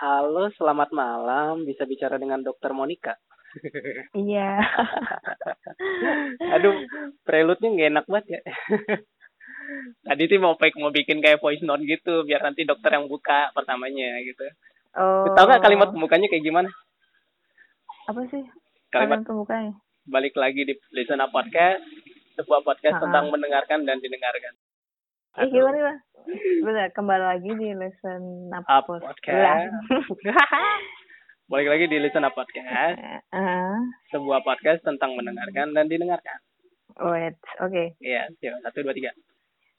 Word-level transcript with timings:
Halo, 0.00 0.48
selamat 0.56 0.96
malam. 0.96 1.68
Bisa 1.68 1.84
bicara 1.84 2.16
dengan 2.16 2.40
Dokter 2.40 2.72
Monica. 2.72 3.12
Iya. 4.16 4.62
Aduh, 6.54 6.86
prelude-nya 7.26 7.68
nggak 7.68 7.90
enak 7.90 8.06
banget 8.06 8.26
ya. 8.38 8.40
Tadi 10.06 10.22
tuh 10.30 10.38
mau 10.38 10.54
mau 10.54 10.90
bikin 10.94 11.18
kayak 11.18 11.42
voice 11.42 11.60
note 11.66 11.82
gitu, 11.82 12.22
biar 12.22 12.46
nanti 12.46 12.62
dokter 12.62 12.94
yang 12.94 13.10
buka 13.10 13.50
pertamanya 13.50 14.22
gitu. 14.22 14.46
Oh. 14.94 15.26
Tahu 15.34 15.46
nggak 15.50 15.66
kalimat 15.66 15.90
pembukanya 15.90 16.30
kayak 16.30 16.46
gimana? 16.46 16.70
Apa 18.06 18.22
sih? 18.30 18.46
Kalimat 18.94 19.20
Kalimat 19.20 19.20
pembukanya. 19.26 19.72
balik 20.06 20.34
lagi 20.38 20.62
di 20.64 20.74
Listen 20.94 21.18
Up 21.18 21.34
Podcast, 21.34 21.82
sebuah 22.38 22.62
podcast 22.62 22.98
Ah. 22.98 23.02
tentang 23.02 23.34
mendengarkan 23.34 23.82
dan 23.82 23.98
didengarkan. 23.98 24.54
Eh 25.30 25.46
gimana 25.46 25.78
lah? 25.78 25.96
Bentar, 26.60 26.90
kembali 26.90 27.24
lagi 27.24 27.50
di 27.54 27.70
lesson 27.72 28.50
Up 28.50 28.66
apa? 28.66 28.98
Podcast. 28.98 29.70
balik 31.50 31.66
lagi 31.70 31.86
di 31.86 31.98
Listen 31.98 32.26
Up 32.26 32.34
Podcast, 32.34 32.98
Ah, 33.30 33.78
sebuah 34.10 34.42
podcast 34.42 34.82
tentang 34.82 35.14
mendengarkan 35.14 35.70
dan 35.70 35.86
didengarkan. 35.86 36.38
wait, 37.00 37.34
oke. 37.58 37.94
Iya, 37.98 38.26
siap. 38.38 38.58
satu 38.62 38.82
dua 38.82 38.94
tiga. 38.94 39.10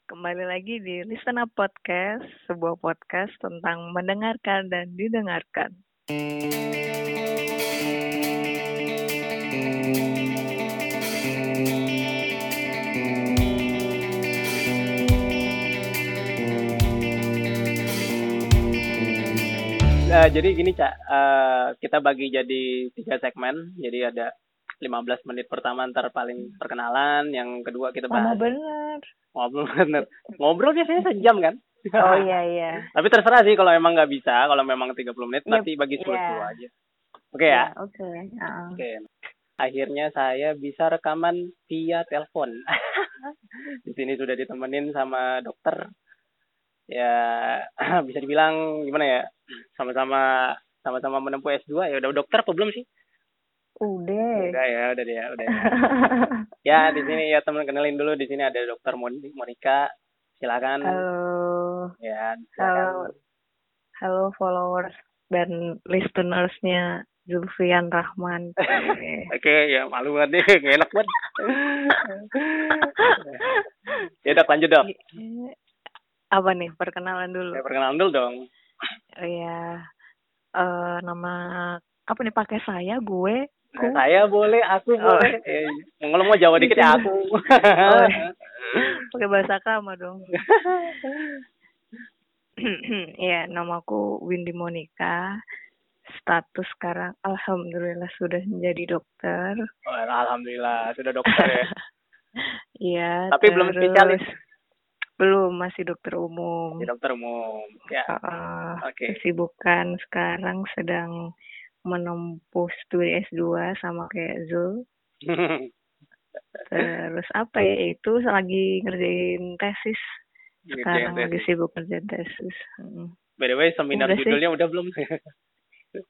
Kembali 0.04 0.44
lagi 0.44 0.80
di 0.80 1.04
Listen 1.04 1.36
Up 1.36 1.52
Podcast, 1.52 2.24
sebuah 2.44 2.76
podcast 2.76 3.32
tentang 3.38 3.92
mendengarkan 3.92 4.68
dan 4.68 4.92
didengarkan. 4.92 5.72
Eh, 20.12 20.28
jadi 20.28 20.48
gini 20.52 20.76
cak, 20.76 20.92
Eh, 21.08 21.66
kita 21.80 22.04
bagi 22.04 22.28
jadi 22.28 22.92
tiga 22.92 23.16
segmen. 23.16 23.72
Jadi 23.80 23.98
ada 24.04 24.28
15 24.76 25.24
menit 25.24 25.48
pertama 25.48 25.88
ntar 25.88 26.12
paling 26.12 26.52
perkenalan, 26.60 27.32
yang 27.32 27.64
kedua 27.64 27.96
kita 27.96 28.12
Lama 28.12 28.34
bahas 28.34 28.36
bener. 28.36 28.98
ngobrol 29.32 29.64
bener. 29.88 30.04
Ngobrol 30.36 30.76
biasanya 30.76 31.02
sejam 31.08 31.40
kan? 31.40 31.54
Oh 31.96 32.16
iya 32.20 32.40
iya. 32.44 32.70
Tapi 32.96 33.08
terserah 33.08 33.40
sih 33.40 33.56
kalau 33.56 33.72
emang 33.72 33.96
nggak 33.96 34.12
bisa, 34.12 34.44
kalau 34.52 34.60
memang 34.68 34.92
30 34.92 35.16
menit 35.24 35.48
Yep, 35.48 35.52
nanti 35.54 35.70
bagi 35.80 35.96
10 35.96 36.12
iya. 36.12 36.44
aja. 36.44 36.68
Oke 37.32 37.46
ya. 37.48 37.64
Oke. 37.80 38.04
ah. 38.36 38.68
Oke. 38.68 38.90
Akhirnya 39.56 40.12
saya 40.12 40.52
bisa 40.52 40.92
rekaman 40.92 41.56
via 41.64 42.04
telepon. 42.04 42.52
Di 43.86 43.92
sini 43.96 44.12
sudah 44.20 44.36
ditemenin 44.36 44.92
sama 44.92 45.40
dokter. 45.40 45.88
Ya 46.90 47.14
bisa 48.08 48.18
dibilang 48.20 48.84
gimana 48.84 49.06
ya? 49.08 49.22
Sama-sama 49.74 50.52
sama-sama 50.82 51.22
menempuh 51.22 51.54
S2 51.62 51.92
ya 51.92 51.96
udah 52.02 52.10
dokter 52.12 52.42
apa 52.42 52.52
belum 52.52 52.70
sih? 52.74 52.84
Udah. 53.80 54.52
Udah 54.52 54.66
ya, 54.68 54.84
udah 54.94 55.04
ya, 55.06 55.24
udah. 55.32 55.46
ya. 55.46 55.60
Ya, 56.68 56.94
di 56.94 57.02
sini 57.02 57.34
ya 57.34 57.42
teman 57.42 57.66
kenalin 57.66 57.98
dulu 57.98 58.14
di 58.14 58.30
sini 58.30 58.46
ada 58.46 58.62
dokter 58.62 58.94
Mon- 58.94 59.34
Monica. 59.34 59.90
Silakan. 60.38 60.86
Halo. 60.86 61.90
Ya, 61.98 62.34
Halo. 62.34 62.42
silakan. 62.54 62.94
Halo 64.02 64.24
followers 64.34 64.94
dan 65.30 65.78
listeners-nya 65.86 67.06
Zulfian 67.26 67.86
Rahman. 67.86 68.50
Oke, 69.38 69.54
ya 69.70 69.86
malu 69.86 70.18
banget 70.18 70.42
deh, 70.42 70.46
nggak 70.58 70.76
enak 70.82 70.90
banget. 70.90 71.08
ya 74.26 74.32
dok, 74.34 74.48
lanjut 74.50 74.70
dok. 74.70 74.84
Apa 76.34 76.50
nih 76.58 76.70
perkenalan 76.74 77.30
dulu? 77.30 77.54
Ya, 77.54 77.62
perkenalan 77.62 77.98
dulu 77.98 78.10
dong. 78.10 78.34
Oh 79.14 79.24
ya. 79.24 79.82
Eh 80.52 80.96
nama 81.00 81.32
apa 82.02 82.18
nih 82.18 82.32
pakai 82.32 82.58
saya 82.60 82.98
gue 82.98 83.46
ku 83.72 83.86
Saya 83.88 84.26
boleh, 84.26 84.60
aku 84.60 84.92
Oh. 84.92 85.16
boleh. 85.16 85.40
Eh, 85.42 85.64
kalau 86.02 86.24
mau 86.24 86.36
Jawa 86.36 86.56
dikit 86.58 86.76
ya 86.76 86.92
aku. 86.94 87.12
Oh. 87.92 88.08
pakai 89.10 89.28
bahasa 89.28 89.56
kama 89.60 89.96
dong. 89.96 90.20
Iya, 93.18 93.48
namaku 93.48 94.20
Windy 94.20 94.52
Monica. 94.52 95.40
Status 96.14 96.68
sekarang 96.76 97.16
alhamdulillah 97.22 98.10
sudah 98.14 98.42
menjadi 98.44 98.94
dokter. 98.94 99.56
Oh, 99.82 99.96
Alhamdulillah, 99.96 100.92
sudah 100.92 101.10
dokter 101.10 101.46
ya. 101.48 101.66
Iya. 102.82 103.12
Tapi 103.30 103.46
belum 103.48 103.68
terus- 103.70 103.78
spesialis? 103.78 104.24
Belum, 105.22 105.54
masih 105.54 105.86
dokter 105.86 106.18
umum. 106.18 106.82
Di 106.82 106.90
dokter 106.90 107.14
umum. 107.14 107.62
Ya, 107.94 108.02
Heeh. 108.10 108.90
oke. 108.90 109.06
Kesibukan 109.14 109.94
sekarang 110.10 110.66
sedang 110.74 111.30
menempuh 111.86 112.66
studi 112.82 113.22
S2 113.30 113.78
sama 113.78 114.10
kayak 114.10 114.50
Zul. 114.50 114.82
Terus 116.74 117.28
apa 117.38 117.58
ya 117.62 117.94
itu 117.94 118.18
lagi 118.26 118.82
ngerjain 118.82 119.54
tesis. 119.62 120.00
Sekarang 120.66 121.14
lagi 121.14 121.38
tesis. 121.38 121.46
sibuk 121.54 121.70
ngerjain 121.78 122.06
tesis. 122.10 122.56
By 123.38 123.46
the 123.46 123.54
way, 123.54 123.70
seminar 123.78 124.10
Udah 124.10 124.18
sih. 124.18 124.26
judulnya 124.26 124.50
udah 124.50 124.66
belum? 124.66 124.86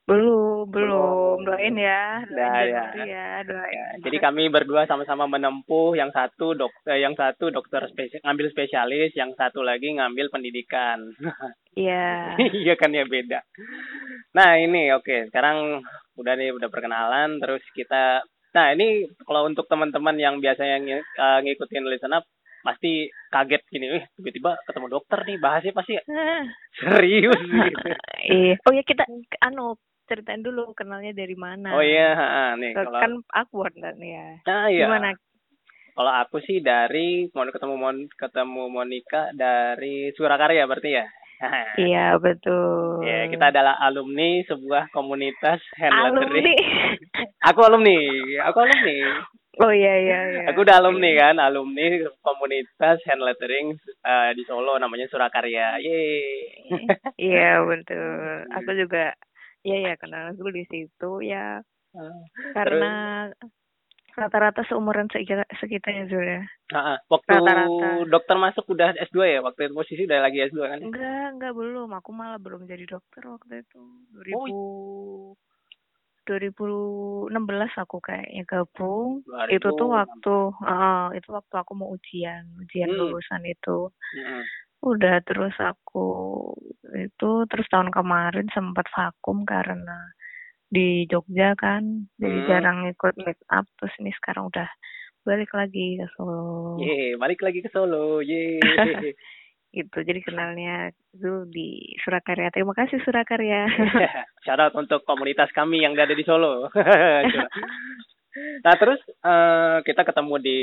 Belum, 0.06 0.70
Belum. 0.70 1.42
Doain 1.42 1.74
ya. 1.74 2.22
Doain 2.22 2.70
ya. 2.70 2.84
Januari 2.86 3.02
ya, 3.10 3.28
doain. 3.42 3.74
Ya, 3.74 3.86
jadi 3.98 4.16
kami 4.20 4.46
berdua 4.46 4.86
sama-sama 4.86 5.26
menempuh 5.26 5.92
yang 5.92 6.10
satu 6.10 6.54
dokter 6.54 6.96
yang 6.96 7.14
satu 7.14 7.50
dokter 7.50 7.82
spesial 7.90 8.22
ngambil 8.22 8.46
spesialis 8.50 9.10
yang 9.12 9.34
satu 9.34 9.60
lagi 9.60 9.90
ngambil 9.90 10.30
pendidikan 10.30 11.02
Iya. 11.74 12.36
iya 12.36 12.74
kan 12.76 12.92
ya 12.92 13.08
beda 13.08 13.40
nah 14.30 14.54
ini 14.54 14.92
oke 14.92 15.32
sekarang 15.32 15.80
udah 16.14 16.32
nih 16.36 16.52
udah 16.52 16.68
perkenalan 16.68 17.40
terus 17.40 17.64
kita 17.72 18.20
nah 18.52 18.66
ini 18.70 19.08
kalau 19.24 19.48
untuk 19.48 19.64
teman-teman 19.66 20.14
yang 20.14 20.36
biasanya 20.36 20.78
ng- 20.78 21.00
eh, 21.00 21.38
ngikutin 21.42 21.88
listen 21.88 22.12
up 22.12 22.28
pasti 22.62 23.10
kaget 23.28 23.62
gini 23.68 23.86
eh 23.98 24.04
tiba-tiba 24.14 24.54
ketemu 24.64 24.86
dokter 24.88 25.18
nih 25.26 25.38
bahasnya 25.38 25.72
pasti 25.74 25.94
serius 26.78 27.38
gitu 27.42 27.88
Iya. 28.32 28.54
Oh 28.62 28.72
ya 28.72 28.82
kita 28.86 29.02
anu 29.42 29.74
ceritain 30.06 30.42
dulu 30.42 30.70
kenalnya 30.78 31.10
dari 31.10 31.34
mana. 31.34 31.74
oh 31.74 31.82
iya 31.82 32.14
nih 32.54 32.70
Kan 32.74 32.86
kalau 32.86 33.18
awkward 33.34 33.74
kan 33.74 33.98
ya. 33.98 34.38
nah, 34.46 34.66
iya. 34.70 34.86
Gimana? 34.86 35.10
Kalau 35.92 36.12
aku 36.24 36.40
sih 36.40 36.64
dari 36.64 37.28
mau 37.36 37.44
ketemu 37.44 37.74
Mon 37.76 37.96
ketemu 38.16 38.62
Monica 38.72 39.28
dari 39.36 40.08
Surakarya 40.16 40.64
berarti 40.64 40.90
ya. 40.94 41.06
Iya, 41.74 42.22
betul. 42.22 43.02
ya, 43.02 43.26
kita 43.26 43.50
adalah 43.50 43.74
alumni 43.82 44.46
sebuah 44.46 44.94
komunitas 44.94 45.58
hand 45.74 45.90
alumni. 45.90 46.38
lettering. 46.38 46.54
Aku 47.50 47.60
alumni, 47.66 47.98
aku 48.46 48.58
alumni. 48.62 48.96
Oh 49.60 49.68
iya 49.68 49.92
iya 50.00 50.18
iya. 50.32 50.42
Aku 50.48 50.64
udah 50.64 50.80
alumni 50.80 51.12
kan, 51.12 51.36
alumni 51.36 52.00
komunitas 52.24 53.04
hand 53.04 53.20
lettering 53.20 53.76
eh, 54.00 54.30
di 54.32 54.48
Solo 54.48 54.80
namanya 54.80 55.04
Surakarya. 55.12 55.76
Yeay. 55.76 56.88
Iya, 57.20 57.60
betul. 57.68 58.48
Aku 58.48 58.70
juga 58.72 59.12
iya 59.60 59.92
ya 59.92 59.94
kenal 60.00 60.32
dulu 60.32 60.56
di 60.56 60.64
situ 60.72 61.20
ya 61.20 61.60
karena 62.56 63.28
rata-rata 64.12 64.64
seumuran 64.68 65.08
sekitar 65.12 65.44
sekitarnya 65.60 66.04
sudah. 66.08 66.42
Ah, 66.72 66.96
ah. 66.96 66.98
waktu 67.12 67.32
Rata-rata. 67.32 67.88
dokter 68.08 68.36
masuk 68.40 68.64
udah 68.72 68.96
S2 69.08 69.20
ya, 69.28 69.40
waktu 69.44 69.68
itu 69.68 69.74
posisi 69.76 70.02
udah 70.08 70.20
lagi 70.20 70.48
S2 70.48 70.60
kan? 70.68 70.80
Enggak, 70.80 71.26
enggak 71.36 71.52
belum. 71.56 71.88
Aku 71.96 72.10
malah 72.12 72.40
belum 72.40 72.64
jadi 72.64 72.84
dokter 72.88 73.24
waktu 73.24 73.64
itu. 73.64 73.80
2000 74.16 75.36
2016 76.24 77.32
aku 77.78 77.98
kayaknya 77.98 78.42
gabung. 78.46 79.22
2000. 79.26 79.56
Itu 79.58 79.68
tuh 79.74 79.88
waktu 79.90 80.34
eh, 80.64 81.06
itu 81.18 81.28
waktu 81.30 81.54
aku 81.58 81.72
mau 81.74 81.90
ujian, 81.92 82.46
ujian 82.62 82.88
Hmm. 82.90 82.98
lulusan 82.98 83.42
itu. 83.46 83.90
Mm-mm. 83.90 84.42
Udah 84.82 85.22
terus 85.22 85.54
aku 85.62 86.08
itu 86.98 87.30
terus 87.46 87.66
tahun 87.70 87.94
kemarin 87.94 88.50
sempat 88.50 88.90
vakum 88.90 89.46
karena 89.46 90.10
di 90.72 91.04
Jogja 91.06 91.52
kan, 91.54 92.08
jadi 92.16 92.38
Hmm. 92.42 92.48
jarang 92.48 92.78
ikut 92.88 93.14
make 93.20 93.44
up. 93.52 93.68
Terus 93.78 93.92
ini 94.00 94.10
sekarang 94.16 94.48
udah 94.48 94.66
balik 95.22 95.52
lagi 95.54 96.00
ke 96.00 96.06
Solo. 96.18 96.80
Yeay, 96.82 97.14
balik 97.14 97.44
lagi 97.44 97.62
ke 97.62 97.70
Solo. 97.70 98.18
Yeay. 98.24 98.58
Gitu, 99.72 100.04
jadi 100.04 100.20
kenalnya 100.20 100.92
Zul 101.16 101.48
di 101.48 101.96
Surakarya. 102.04 102.52
Terima 102.52 102.76
kasih 102.76 103.00
Surakarya. 103.00 103.64
Out 104.52 104.76
untuk 104.76 105.00
komunitas 105.08 105.48
kami 105.56 105.80
yang 105.80 105.96
ada 105.96 106.12
di 106.12 106.20
Solo. 106.28 106.68
nah 108.64 108.74
terus 108.76 109.00
eh, 109.08 109.76
kita 109.84 110.04
ketemu 110.08 110.34
di 110.40 110.58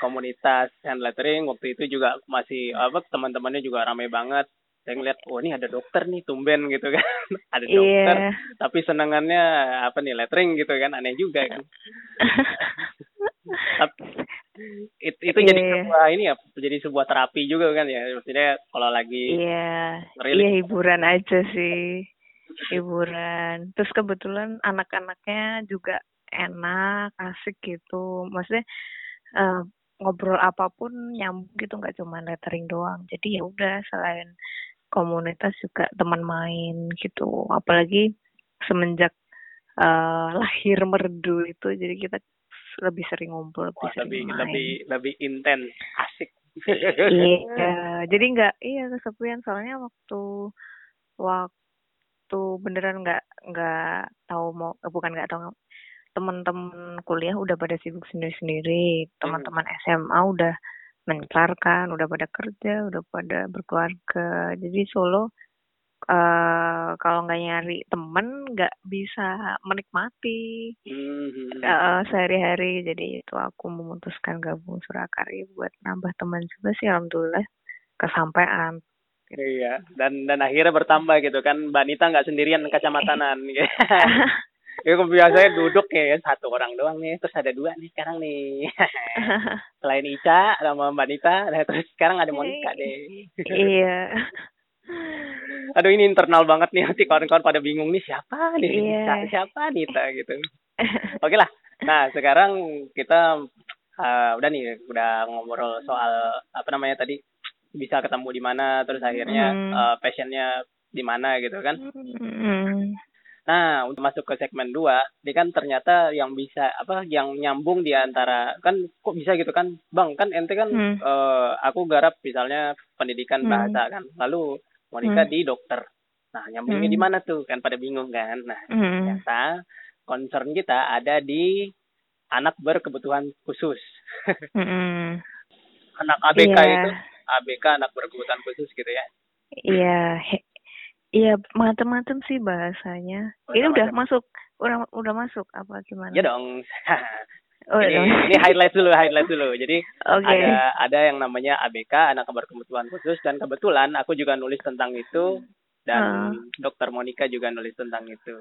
komunitas 0.00 0.72
hand 0.84 1.00
lettering 1.00 1.48
waktu 1.48 1.72
itu 1.76 1.96
juga 1.96 2.20
masih 2.28 2.76
apa 2.76 3.00
teman-temannya 3.08 3.64
juga 3.64 3.88
ramai 3.88 4.12
banget. 4.12 4.44
Saya 4.80 4.96
ngeliat, 4.96 5.20
oh 5.28 5.36
ini 5.44 5.52
ada 5.52 5.68
dokter 5.68 6.08
nih, 6.08 6.24
tumben 6.24 6.68
gitu 6.72 6.88
kan. 6.88 7.04
ada 7.56 7.64
dokter, 7.68 8.16
Iya. 8.16 8.32
tapi 8.56 8.80
senangannya 8.80 9.42
apa 9.88 10.00
nih, 10.00 10.16
lettering 10.16 10.56
gitu 10.56 10.72
kan, 10.72 10.96
aneh 10.96 11.12
juga 11.20 11.44
kan. 11.48 11.60
It- 15.00 15.22
itu 15.24 15.38
jadi 15.40 15.60
Iya. 15.60 15.72
sebuah 15.80 16.04
ini 16.12 16.22
ya, 16.28 16.34
jadi 16.56 16.76
sebuah 16.84 17.04
terapi 17.08 17.48
juga 17.48 17.72
kan 17.72 17.88
ya. 17.88 18.00
Maksudnya 18.16 18.60
kalau 18.68 18.88
lagi 18.92 19.40
Iya, 19.40 20.04
Rilis. 20.20 20.40
iya 20.44 20.50
hiburan 20.60 21.02
aja 21.02 21.38
sih. 21.56 22.04
hiburan 22.68 23.70
terus 23.78 23.88
kebetulan 23.94 24.58
anak-anaknya 24.66 25.64
juga 25.70 26.02
enak 26.34 27.14
asik 27.14 27.56
gitu 27.62 28.26
maksudnya 28.26 28.66
uh, 29.38 29.62
ngobrol 30.02 30.34
apa 30.34 30.66
pun 30.74 31.14
nyambung 31.14 31.46
gitu 31.56 31.78
nggak 31.78 31.94
cuma 31.94 32.18
lettering 32.20 32.66
doang 32.66 33.06
jadi 33.06 33.38
ya 33.38 33.42
udah 33.46 33.76
selain 33.86 34.34
komunitas 34.90 35.54
juga 35.62 35.86
teman 35.94 36.26
main 36.26 36.90
gitu 36.98 37.46
apalagi 37.54 38.18
semenjak 38.66 39.14
uh, 39.78 40.34
lahir 40.34 40.82
merdu 40.82 41.46
itu 41.46 41.68
jadi 41.78 41.94
kita 41.96 42.18
lebih 42.80 43.04
sering 43.08 43.30
ngumpul 43.30 43.68
lebih 43.70 43.88
sering 43.92 44.08
lebih 44.08 44.22
main. 44.26 44.38
lebih 44.40 44.70
lebih 44.88 45.14
intens 45.20 45.70
asik 46.08 46.30
iya 47.08 48.02
jadi 48.12 48.24
nggak 48.34 48.54
iya 48.64 48.84
kesepian 48.92 49.40
soalnya 49.44 49.80
waktu 49.80 50.22
waktu 51.20 52.40
beneran 52.64 53.04
nggak 53.04 53.22
nggak 53.52 54.02
tahu 54.26 54.46
mau 54.56 54.72
eh, 54.80 54.90
bukan 54.90 55.12
nggak 55.14 55.30
tahu 55.30 55.52
teman-teman 56.14 56.98
kuliah 57.06 57.38
udah 57.38 57.54
pada 57.54 57.78
sibuk 57.78 58.02
sendiri-sendiri, 58.10 59.06
hmm. 59.06 59.10
teman-teman 59.22 59.66
SMA 59.86 60.18
udah 60.18 60.54
mencarkan, 61.06 61.90
udah 61.94 62.06
pada 62.06 62.26
kerja, 62.30 62.86
udah 62.90 63.02
pada 63.10 63.46
berkeluarga. 63.50 64.54
Jadi 64.58 64.80
Solo 64.90 65.30
uh, 66.08 66.96
kalau 66.96 67.26
nggak 67.26 67.40
nyari 67.40 67.78
temen 67.90 68.48
nggak 68.56 68.74
bisa 68.86 69.58
menikmati 69.66 70.72
mm-hmm. 70.86 71.60
uh, 71.60 72.00
sehari-hari. 72.08 72.86
Jadi 72.86 73.20
itu 73.20 73.34
aku 73.36 73.68
memutuskan 73.68 74.40
gabung 74.40 74.80
Surakarya 74.86 75.44
buat 75.52 75.72
nambah 75.84 76.12
teman 76.16 76.46
juga 76.46 76.70
sih 76.78 76.88
alhamdulillah 76.88 77.44
kesampaian. 78.00 78.80
Iya, 79.30 79.86
dan 79.94 80.26
dan 80.26 80.42
akhirnya 80.42 80.74
bertambah 80.74 81.22
gitu 81.22 81.38
kan. 81.44 81.70
Mbak 81.70 81.84
Nita 81.86 82.10
nggak 82.10 82.26
sendirian 82.26 82.66
kacamatanan. 82.66 83.38
ya 84.86 84.96
biasanya 84.96 85.50
duduk 85.52 85.86
ya 85.92 86.16
satu 86.24 86.48
orang 86.48 86.72
doang 86.76 86.96
nih 87.00 87.20
terus 87.20 87.36
ada 87.36 87.52
dua 87.52 87.76
nih 87.76 87.90
sekarang 87.92 88.16
nih 88.16 88.64
selain 89.84 90.06
Ica 90.08 90.56
sama 90.56 90.88
Mbak 90.94 91.08
Nita 91.08 91.36
nah 91.52 91.60
terus 91.68 91.86
sekarang 91.96 92.16
ada 92.16 92.32
Monica 92.32 92.72
deh 92.72 93.28
iya 93.44 94.08
aduh 95.70 95.90
ini 95.90 96.10
internal 96.10 96.42
banget 96.46 96.74
nih 96.74 96.82
nanti 96.86 97.06
kawan-kawan 97.06 97.46
pada 97.46 97.62
bingung 97.62 97.94
nih 97.94 98.02
siapa 98.02 98.58
nih 98.58 98.70
iya. 98.74 99.22
siapa 99.30 99.70
Nita 99.70 100.10
gitu 100.14 100.34
oke 101.24 101.36
lah 101.38 101.50
nah 101.86 102.10
sekarang 102.10 102.84
kita 102.92 103.38
uh, 103.96 104.32
udah 104.36 104.48
nih 104.50 104.82
udah 104.90 105.30
ngobrol 105.30 105.78
soal 105.86 106.42
apa 106.50 106.68
namanya 106.74 107.06
tadi 107.06 107.22
bisa 107.70 108.02
ketemu 108.02 108.28
di 108.34 108.42
mana 108.42 108.82
terus 108.82 109.02
akhirnya 109.02 109.54
hmm. 109.54 109.70
uh, 109.70 109.94
passionnya 110.02 110.66
di 110.90 111.02
mana 111.06 111.38
gitu 111.38 111.62
kan 111.62 111.78
hmm. 111.78 112.98
Nah, 113.50 113.88
untuk 113.88 114.04
masuk 114.04 114.22
ke 114.22 114.38
segmen 114.38 114.70
dua, 114.70 115.02
ini 115.26 115.32
kan 115.34 115.50
ternyata 115.50 116.14
yang 116.14 116.38
bisa 116.38 116.70
apa 116.70 117.02
yang 117.08 117.34
nyambung 117.34 117.82
di 117.82 117.90
antara 117.90 118.54
kan 118.62 118.78
kok 119.02 119.16
bisa 119.16 119.34
gitu 119.34 119.50
kan, 119.50 119.74
Bang? 119.90 120.14
Kan 120.14 120.30
ente 120.30 120.54
kan 120.54 120.70
hmm. 120.70 121.02
uh, 121.02 121.58
aku 121.58 121.88
garap 121.90 122.14
misalnya 122.22 122.78
pendidikan 122.94 123.42
hmm. 123.42 123.50
bahasa 123.50 123.90
kan. 123.90 124.06
Lalu 124.22 124.60
Monica 124.90 125.22
hmm. 125.24 125.30
di 125.30 125.38
dokter. 125.46 125.80
Nah, 126.30 126.44
nyambungnya 126.50 126.86
hmm. 126.90 126.94
di 126.94 127.00
mana 127.00 127.18
tuh? 127.22 127.42
Kan 127.46 127.62
pada 127.62 127.78
bingung 127.78 128.10
kan. 128.10 128.38
Nah, 128.42 128.60
hmm. 128.70 128.78
ternyata 128.78 129.62
concern 130.06 130.50
kita 130.54 130.94
ada 130.94 131.18
di 131.22 131.70
anak 132.30 132.58
berkebutuhan 132.58 133.30
khusus. 133.46 133.78
hmm. 134.58 135.18
Anak 136.00 136.18
ABK 136.32 136.58
yeah. 136.58 136.74
itu, 136.80 136.90
ABK 137.28 137.64
anak 137.78 137.90
berkebutuhan 137.94 138.40
khusus 138.46 138.70
gitu 138.72 138.90
ya. 138.90 139.06
Iya, 139.50 140.22
Iya, 141.10 141.34
macam-macam 141.58 142.22
sih 142.30 142.38
bahasanya. 142.38 143.34
Oh, 143.50 143.54
ini 143.58 143.66
udah 143.66 143.90
masuk, 143.90 144.22
udah 144.62 144.86
udah 144.94 145.10
masuk 145.10 145.42
apa 145.50 145.82
gimana? 145.82 146.14
Ya 146.14 146.22
dong. 146.22 146.62
oh, 147.70 147.80
ini, 147.82 148.10
ini 148.30 148.36
highlight 148.36 148.74
dulu, 148.74 148.90
highlight 148.90 149.28
dulu. 149.30 149.54
Jadi 149.54 149.78
okay. 150.02 150.42
ada 150.42 150.74
ada 150.76 150.98
yang 151.10 151.22
namanya 151.22 151.58
ABK, 151.66 152.14
anak 152.14 152.26
berkebutuhan 152.26 152.90
khusus 152.90 153.18
dan 153.22 153.38
kebetulan 153.38 153.94
aku 153.94 154.18
juga 154.18 154.34
nulis 154.34 154.58
tentang 154.60 154.92
itu 154.94 155.40
dan 155.86 156.02
uh. 156.02 156.32
Dokter 156.58 156.90
Monica 156.90 157.24
juga 157.30 157.48
nulis 157.54 157.72
tentang 157.78 158.04
itu. 158.10 158.36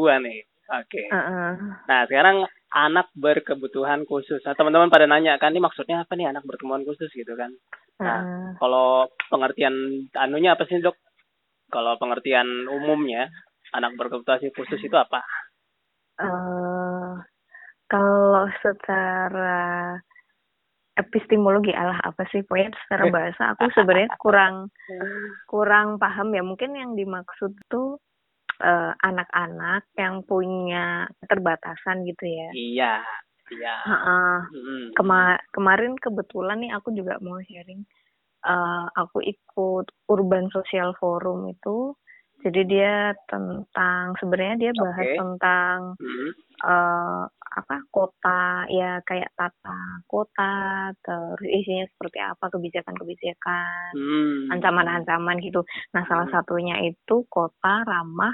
Kedua 0.00 0.16
nih. 0.16 0.40
Oke. 0.72 1.04
Okay. 1.04 1.06
Uh 1.12 1.20
-uh. 1.20 1.52
Nah 1.84 2.00
sekarang 2.08 2.48
anak 2.72 3.12
berkebutuhan 3.12 4.08
khusus. 4.08 4.40
Nah 4.48 4.56
teman-teman 4.56 4.88
pada 4.88 5.04
nanya 5.04 5.36
kan 5.36 5.52
ini 5.52 5.60
maksudnya 5.60 6.08
apa 6.08 6.16
nih 6.16 6.32
anak 6.32 6.48
berkebutuhan 6.48 6.88
khusus 6.88 7.12
gitu 7.12 7.36
kan? 7.36 7.52
Nah 8.00 8.18
uh. 8.24 8.50
kalau 8.56 9.12
pengertian 9.28 10.08
anunya 10.16 10.56
apa 10.56 10.64
sih 10.64 10.80
dok? 10.80 10.96
Kalau 11.68 12.00
pengertian 12.00 12.64
umumnya 12.64 13.28
anak 13.76 13.92
berkebutuhan 14.00 14.40
khusus 14.56 14.80
itu 14.80 14.96
apa? 14.96 15.20
Uh, 16.16 17.20
kalau 17.92 18.48
secara 18.64 20.00
epistemologi 20.96 21.76
Allah 21.76 22.00
apa 22.04 22.24
sih 22.28 22.44
pokoknya 22.44 22.76
secara 22.84 23.04
bahasa 23.08 23.42
aku 23.56 23.72
sebenarnya 23.72 24.10
kurang 24.20 24.68
kurang 25.52 25.96
paham 25.96 26.28
ya 26.34 26.44
mungkin 26.44 26.76
yang 26.76 26.92
dimaksud 26.92 27.56
tuh 27.72 28.00
uh, 28.60 28.92
anak-anak 29.00 29.88
yang 29.96 30.22
punya 30.24 31.08
keterbatasan 31.24 32.06
gitu 32.06 32.24
ya 32.24 32.50
iya 32.54 32.94
iya 33.50 33.76
uh, 33.88 34.40
hmm. 34.46 34.94
Kema 34.94 35.40
kemarin 35.50 35.98
kebetulan 35.98 36.62
nih 36.62 36.72
aku 36.76 36.94
juga 36.94 37.18
mau 37.24 37.40
sharing 37.42 37.82
uh, 38.46 38.86
aku 38.94 39.24
ikut 39.24 39.86
urban 40.08 40.46
social 40.54 40.94
forum 41.00 41.50
itu 41.50 41.96
jadi 42.40 42.60
dia 42.64 42.94
tentang 43.28 44.16
sebenarnya 44.16 44.56
dia 44.56 44.72
bahas 44.72 45.04
okay. 45.04 45.18
tentang 45.20 45.78
hmm. 46.00 46.30
uh, 46.64 47.24
apa 47.50 47.76
kota 47.90 48.64
ya 48.70 49.02
kayak 49.04 49.28
tata 49.34 50.06
kota 50.06 50.88
terus 51.02 51.50
isinya 51.50 51.84
seperti 51.90 52.18
apa 52.22 52.46
kebijakan-kebijakan 52.48 53.92
hmm. 53.92 54.54
ancaman-ancaman 54.56 55.36
gitu. 55.44 55.60
Nah 55.92 56.06
salah 56.08 56.30
satunya 56.32 56.80
itu 56.86 57.26
kota 57.28 57.84
ramah 57.84 58.32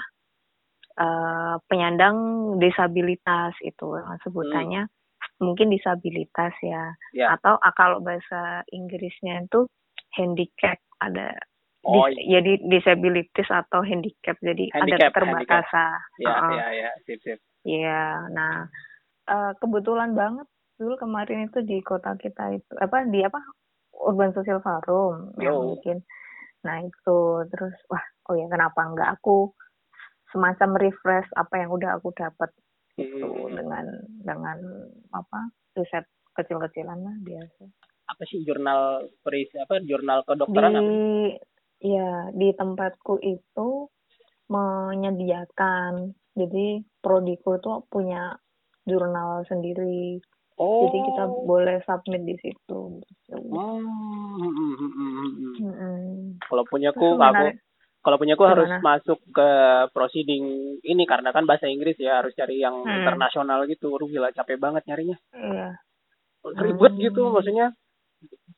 uh, 1.00 1.56
penyandang 1.68 2.16
disabilitas 2.60 3.52
itu 3.64 4.00
sebutannya 4.24 4.88
hmm. 4.88 5.42
mungkin 5.42 5.72
disabilitas 5.72 6.52
ya 6.60 6.92
yeah. 7.12 7.36
atau 7.36 7.56
uh, 7.60 7.74
kalau 7.76 8.00
bahasa 8.00 8.64
Inggrisnya 8.72 9.44
itu 9.44 9.68
handicap 10.16 10.80
ada 11.00 11.36
Oh, 11.86 12.10
dis, 12.10 12.18
ya 12.26 12.42
di 12.42 12.58
disabilitas 12.66 13.46
atau 13.46 13.78
handicap 13.78 14.34
jadi 14.42 14.74
handicap, 14.74 15.14
ada 15.14 15.22
keterbatasan. 15.22 15.98
Iya, 16.18 16.34
iya, 16.50 16.66
iya, 16.74 16.90
sip, 17.06 17.22
sip. 17.22 17.38
Iya, 17.62 18.26
nah 18.34 18.66
uh, 19.30 19.54
kebetulan 19.62 20.18
banget 20.18 20.50
dulu 20.76 20.94
kemarin 21.00 21.48
itu 21.48 21.64
di 21.64 21.80
kota 21.80 22.18
kita 22.20 22.58
itu 22.58 22.72
apa 22.76 23.08
di 23.08 23.24
apa 23.24 23.40
urban 23.96 24.34
social 24.36 24.60
forum 24.60 25.32
Yo. 25.40 25.48
yang 25.48 25.56
mungkin 25.72 25.96
nah 26.60 26.82
itu 26.82 27.18
terus 27.48 27.72
wah 27.88 28.02
oh 28.28 28.34
ya 28.36 28.44
kenapa 28.50 28.80
enggak 28.84 29.10
aku 29.16 29.56
semacam 30.30 30.78
refresh 30.80 31.28
apa 31.38 31.54
yang 31.62 31.71
udah 31.71 31.99
aku 31.99 32.11
dapat 32.16 32.50
itu 32.97 33.28
hmm. 33.28 33.52
dengan 33.54 33.85
dengan 34.25 34.59
apa 35.12 35.52
riset 35.76 36.09
kecil-kecilan 36.37 36.99
lah 37.00 37.16
biasa 37.23 37.64
apa 38.06 38.23
sih 38.30 38.47
jurnal 38.47 39.11
perisi 39.21 39.59
apa 39.59 39.83
jurnal 39.83 40.23
kedokteran 40.23 40.73
di 40.73 40.78
apa? 40.78 40.95
Iya, 41.76 42.33
di 42.33 42.49
tempatku 42.56 43.21
itu 43.21 43.68
menyediakan. 44.49 46.16
Jadi 46.37 46.80
prodiku 47.00 47.61
itu 47.61 47.85
punya 47.92 48.37
jurnal 48.88 49.45
sendiri. 49.49 50.21
Oh. 50.56 50.88
Jadi 50.88 50.99
kita 51.12 51.25
oh. 51.28 51.45
boleh 51.45 51.85
submit 51.85 52.25
di 52.25 52.37
situ. 52.40 53.04
Oh. 53.52 53.80
Hmm. 55.61 56.40
Kalau 56.40 56.64
punya 56.64 56.97
aku, 56.97 57.21
aku 57.21 57.47
kalau 58.06 58.22
punya 58.22 58.38
aku 58.38 58.46
harus 58.46 58.70
masuk 58.86 59.18
ke 59.34 59.50
proceeding 59.90 60.78
ini 60.86 61.02
karena 61.10 61.34
kan 61.34 61.42
bahasa 61.42 61.66
Inggris 61.66 61.98
ya 61.98 62.22
harus 62.22 62.30
cari 62.38 62.62
yang 62.62 62.86
hmm. 62.86 63.02
internasional 63.02 63.66
gitu. 63.66 63.90
Aduh 63.98 64.06
gila 64.06 64.30
capek 64.30 64.62
banget 64.62 64.86
nyarinya. 64.86 65.18
Iya. 65.34 65.75
Ribet 66.46 66.94
hmm. 66.94 67.02
gitu 67.02 67.34
maksudnya 67.34 67.75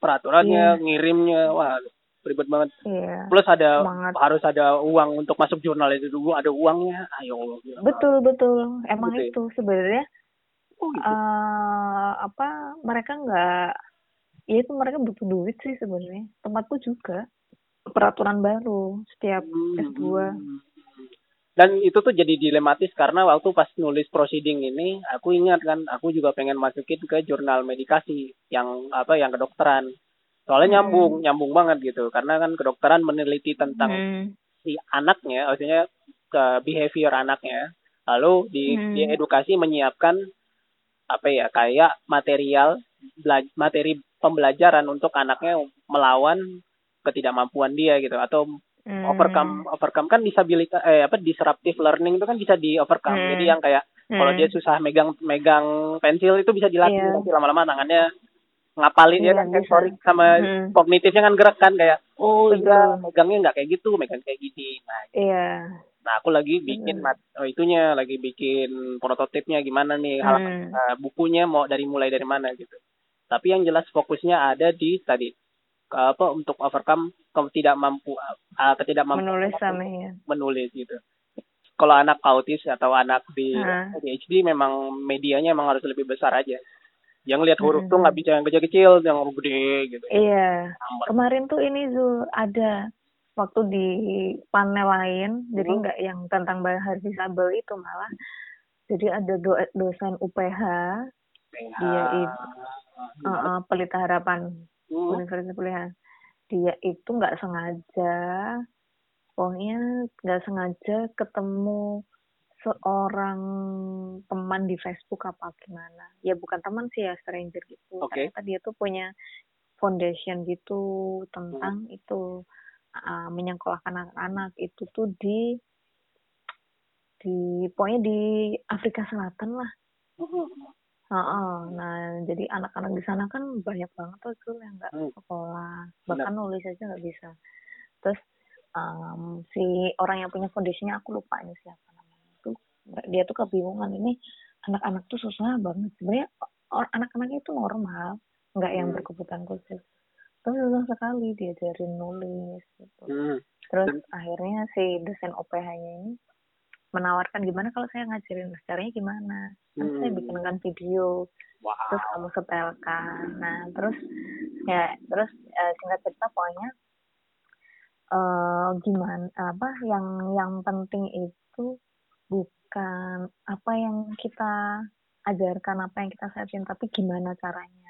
peraturannya, 0.05 0.77
iya. 0.77 0.83
ngirimnya, 0.85 1.43
wah 1.57 1.81
ribet 2.29 2.45
banget. 2.53 2.77
Iya. 2.85 3.33
Plus 3.33 3.49
ada 3.49 3.89
banget. 3.89 4.13
harus 4.21 4.43
ada 4.45 4.85
uang 4.85 5.25
untuk 5.25 5.41
masuk 5.41 5.65
jurnal 5.65 5.89
itu 5.97 6.13
dulu, 6.13 6.37
ada 6.37 6.53
uangnya. 6.53 7.09
Ayo. 7.25 7.65
Betul 7.81 8.21
betul. 8.21 8.85
Emang 8.85 9.17
betul. 9.17 9.33
itu 9.33 9.43
sebenarnya 9.57 10.05
oh, 10.77 10.93
gitu. 10.93 11.09
uh, 11.09 12.13
apa 12.21 12.77
mereka 12.85 13.17
nggak 13.17 13.73
ya 14.45 14.57
itu 14.61 14.73
mereka 14.77 15.01
butuh 15.01 15.25
duit 15.25 15.57
sih 15.65 15.73
sebenarnya. 15.81 16.29
Tempatku 16.45 16.77
juga 16.85 17.25
peraturan 17.91 18.39
baru 18.41 19.03
setiap 19.17 19.45
hmm. 19.45 19.77
S2. 19.93 20.03
Dan 21.59 21.83
itu 21.83 21.99
tuh 21.99 22.15
jadi 22.15 22.39
dilematis 22.39 22.95
karena 22.95 23.27
waktu 23.27 23.51
pas 23.51 23.67
nulis 23.83 24.07
proceeding 24.15 24.63
ini, 24.63 25.03
aku 25.11 25.35
ingat 25.35 25.59
kan, 25.67 25.83
aku 25.91 26.15
juga 26.15 26.31
pengen 26.31 26.55
masukin 26.55 27.03
ke 27.03 27.27
jurnal 27.27 27.67
medikasi 27.67 28.31
yang 28.47 28.87
apa 28.95 29.19
yang 29.19 29.35
kedokteran. 29.35 29.91
Soalnya 30.47 30.71
hmm. 30.71 30.75
nyambung, 30.79 31.13
nyambung 31.27 31.53
banget 31.53 31.93
gitu. 31.93 32.15
Karena 32.15 32.39
kan 32.39 32.55
kedokteran 32.55 33.03
meneliti 33.03 33.59
tentang 33.59 33.91
hmm. 33.91 34.23
si 34.63 34.79
anaknya, 34.95 35.51
maksudnya 35.51 35.91
ke 36.31 36.45
behavior 36.63 37.11
anaknya. 37.11 37.75
Lalu 38.07 38.35
di, 38.55 38.65
hmm. 38.79 38.95
di 38.95 39.03
edukasi 39.11 39.59
menyiapkan 39.59 40.15
apa 41.09 41.27
ya 41.27 41.49
kayak 41.51 41.99
material 42.07 42.79
materi 43.57 43.99
pembelajaran 44.21 44.85
untuk 44.87 45.11
anaknya 45.17 45.59
melawan 45.89 46.63
ketidakmampuan 47.09 47.73
dia 47.73 47.97
gitu 47.99 48.15
atau 48.21 48.61
hmm. 48.89 49.05
overcome 49.05 49.53
overcome 49.69 50.09
kan 50.09 50.25
disabilitas 50.25 50.81
eh 50.85 51.05
apa 51.05 51.21
disruptive 51.21 51.79
learning 51.79 52.17
itu 52.17 52.25
kan 52.25 52.41
bisa 52.41 52.55
di 52.57 52.81
overcome 52.81 53.21
hmm. 53.21 53.31
jadi 53.37 53.45
yang 53.45 53.61
kayak 53.61 53.83
hmm. 54.09 54.17
kalau 54.17 54.33
dia 54.33 54.49
susah 54.49 54.81
megang 54.81 55.13
megang 55.21 55.99
pensil 56.01 56.41
itu 56.41 56.51
bisa 56.57 56.73
dilatih 56.73 56.97
yeah. 56.97 57.13
nanti 57.13 57.31
lama-lama 57.31 57.69
tangannya 57.69 58.09
ngapalin 58.79 59.23
yeah, 59.27 59.35
ya 59.35 59.41
kan 59.43 59.47
sensorik 59.53 59.95
sama 60.01 60.27
hmm. 60.39 60.65
kognitifnya 60.73 61.23
kan 61.29 61.35
gerak 61.37 61.57
kan 61.61 61.73
kayak 61.77 61.99
oh 62.17 62.55
iya 62.55 62.97
megangnya 62.97 63.39
nggak 63.49 63.55
kayak 63.61 63.69
gitu 63.77 63.99
megang 64.01 64.23
kayak 64.25 64.41
gini 64.41 64.81
nah 64.87 65.01
gitu. 65.11 65.29
yeah. 65.29 65.57
nah 66.07 66.13
aku 66.23 66.33
lagi 66.33 66.63
bikin 66.65 67.05
hmm. 67.05 67.43
oh, 67.43 67.47
itunya 67.47 67.93
lagi 67.93 68.17
bikin 68.17 68.97
prototipnya 69.03 69.61
gimana 69.61 70.01
nih 70.01 70.25
halaman 70.25 70.73
uh, 70.73 70.95
bukunya 70.97 71.45
mau 71.45 71.69
dari 71.69 71.85
mulai 71.85 72.09
dari 72.09 72.25
mana 72.25 72.55
gitu 72.57 72.79
tapi 73.29 73.53
yang 73.53 73.67
jelas 73.67 73.85
fokusnya 73.93 74.57
ada 74.57 74.73
di 74.73 75.05
tadi 75.05 75.29
apa 75.93 76.35
untuk 76.37 76.57
overcome 76.61 77.17
kamu 77.33 77.49
tidak 77.55 77.75
mampu 77.81 78.13
uh, 78.15 78.75
mampu 79.07 79.25
menulis 79.25 79.55
sama 79.57 79.85
ya. 79.85 80.11
Menulis 80.29 80.69
gitu. 80.75 80.97
Kalau 81.79 81.95
anak 81.95 82.19
autis 82.27 82.61
atau 82.67 82.91
anak 82.93 83.23
di 83.33 83.55
uh. 83.55 83.95
ADHD 83.95 84.43
memang 84.43 84.91
medianya 85.07 85.55
memang 85.55 85.77
harus 85.77 85.85
lebih 85.87 86.05
besar 86.05 86.35
aja. 86.35 86.59
Yang 87.29 87.41
lihat 87.45 87.61
huruf 87.61 87.85
hmm. 87.87 87.91
tuh 87.93 87.99
nggak 88.01 88.17
bisa 88.17 88.31
yang 88.35 88.45
kecil-kecil 88.47 88.91
yang 89.05 89.21
gede 89.37 89.63
gitu. 89.93 90.07
Iya. 90.11 90.73
Kemarin 91.07 91.45
tuh 91.47 91.61
ini 91.61 91.93
Zul 91.93 92.25
ada 92.33 92.89
waktu 93.39 93.61
di 93.71 93.87
panel 94.51 94.89
lain 94.91 95.31
hmm. 95.47 95.55
jadi 95.55 95.71
nggak 95.71 95.99
yang 96.03 96.19
tentang 96.27 96.61
bahasa 96.65 96.99
disabel 97.01 97.55
itu 97.55 97.75
malah. 97.77 98.11
Jadi 98.89 99.07
ada 99.13 99.35
do 99.37 99.53
dosen 99.77 100.17
UPH 100.19 100.61
dia 101.59 102.03
itu 102.13 102.43
uh, 103.25 103.31
uh, 103.31 103.59
pelita 103.67 103.99
harapan 103.99 104.53
hmm. 104.91 105.09
Universitas 105.17 105.57
Pilihan 105.57 105.91
dia 106.49 106.75
itu 106.81 107.09
nggak 107.09 107.37
sengaja 107.39 108.17
pokoknya 109.37 110.09
nggak 110.25 110.43
sengaja 110.49 110.97
ketemu 111.15 112.03
seorang 112.65 113.41
teman 114.27 114.67
di 114.67 114.75
Facebook 114.83 115.23
apa 115.29 115.55
gimana 115.63 116.11
ya 116.27 116.35
bukan 116.35 116.59
teman 116.59 116.91
sih 116.91 117.07
ya 117.07 117.15
stranger 117.23 117.63
gitu 117.71 118.03
okay. 118.03 118.33
ternyata 118.33 118.41
dia 118.43 118.59
tuh 118.59 118.75
punya 118.75 119.15
foundation 119.79 120.43
gitu 120.43 121.23
tentang 121.31 121.87
hmm. 121.87 121.95
itu 121.95 122.43
uh, 122.99 123.29
menyekolahkan 123.31 123.95
anak-anak 123.95 124.51
itu 124.59 124.83
tuh 124.91 125.07
di 125.23 125.55
di 127.19 127.67
pokoknya 127.71 128.01
di 128.03 128.21
Afrika 128.67 129.07
Selatan 129.07 129.51
lah 129.55 129.71
Heeh. 131.09 131.57
Nah, 131.73 132.21
jadi 132.29 132.45
anak-anak 132.53 132.93
di 132.93 133.03
sana 133.09 133.25
kan 133.33 133.65
banyak 133.65 133.89
banget 133.97 134.19
tuh 134.21 134.37
tuh 134.45 134.61
yang 134.61 134.77
nggak 134.77 134.93
hmm. 134.93 135.11
sekolah, 135.17 135.89
bahkan 136.05 136.33
Benar. 136.33 136.37
nulis 136.37 136.63
aja 136.69 136.83
nggak 136.85 137.05
bisa. 137.05 137.29
Terus 138.05 138.21
um, 138.77 139.41
si 139.57 139.65
orang 139.97 140.25
yang 140.25 140.31
punya 140.31 140.53
foundationnya 140.53 141.01
aku 141.01 141.17
lupa 141.17 141.41
ini 141.41 141.57
siapa 141.65 141.89
namanya. 141.97 142.29
Tuh 142.45 142.57
dia 143.09 143.25
tuh 143.25 143.37
kebingungan 143.41 143.89
ini 143.97 144.21
anak-anak 144.69 145.09
tuh 145.09 145.17
susah 145.17 145.57
banget. 145.65 145.91
Sebenarnya 145.97 146.29
anak-anaknya 146.69 147.41
itu 147.41 147.51
normal, 147.57 148.21
nggak 148.53 148.73
yang 148.77 148.93
hmm. 148.93 148.97
berkebutuhan 149.01 149.49
khusus. 149.49 149.81
Terus 150.45 150.57
susah 150.61 150.85
sekali 150.93 151.33
diajarin 151.41 151.93
nulis 151.97 152.65
gitu. 152.77 153.05
Hmm. 153.09 153.41
Terus 153.73 153.97
akhirnya 154.13 154.69
si 154.77 155.01
dosen 155.01 155.33
OPH-nya 155.33 155.93
ini 156.05 156.13
menawarkan 156.93 157.45
gimana 157.45 157.69
kalau 157.77 157.87
saya 157.93 158.09
ngajarin 158.09 158.49
caranya 158.65 158.93
gimana 158.97 159.39
kan 159.77 159.87
hmm. 159.87 159.99
saya 160.01 160.11
bikinkan 160.17 160.57
video 160.65 161.29
wow. 161.61 161.77
terus 161.93 162.05
kamu 162.15 162.29
setelkan 162.33 163.25
nah 163.37 163.61
terus 163.77 163.99
ya 164.65 164.85
terus 165.09 165.31
uh, 165.33 165.73
singkat 165.81 166.01
cerita 166.05 166.27
pokoknya 166.33 166.69
uh, 168.13 168.71
gimana 168.81 169.29
apa 169.37 169.69
yang 169.85 170.07
yang 170.33 170.53
penting 170.65 171.05
itu 171.13 171.67
bukan 172.29 173.29
apa 173.49 173.73
yang 173.77 174.09
kita 174.21 174.85
ajarkan 175.29 175.77
apa 175.85 175.97
yang 176.05 176.11
kita 176.13 176.27
siapin 176.33 176.65
tapi 176.65 176.89
gimana 176.89 177.37
caranya 177.37 177.88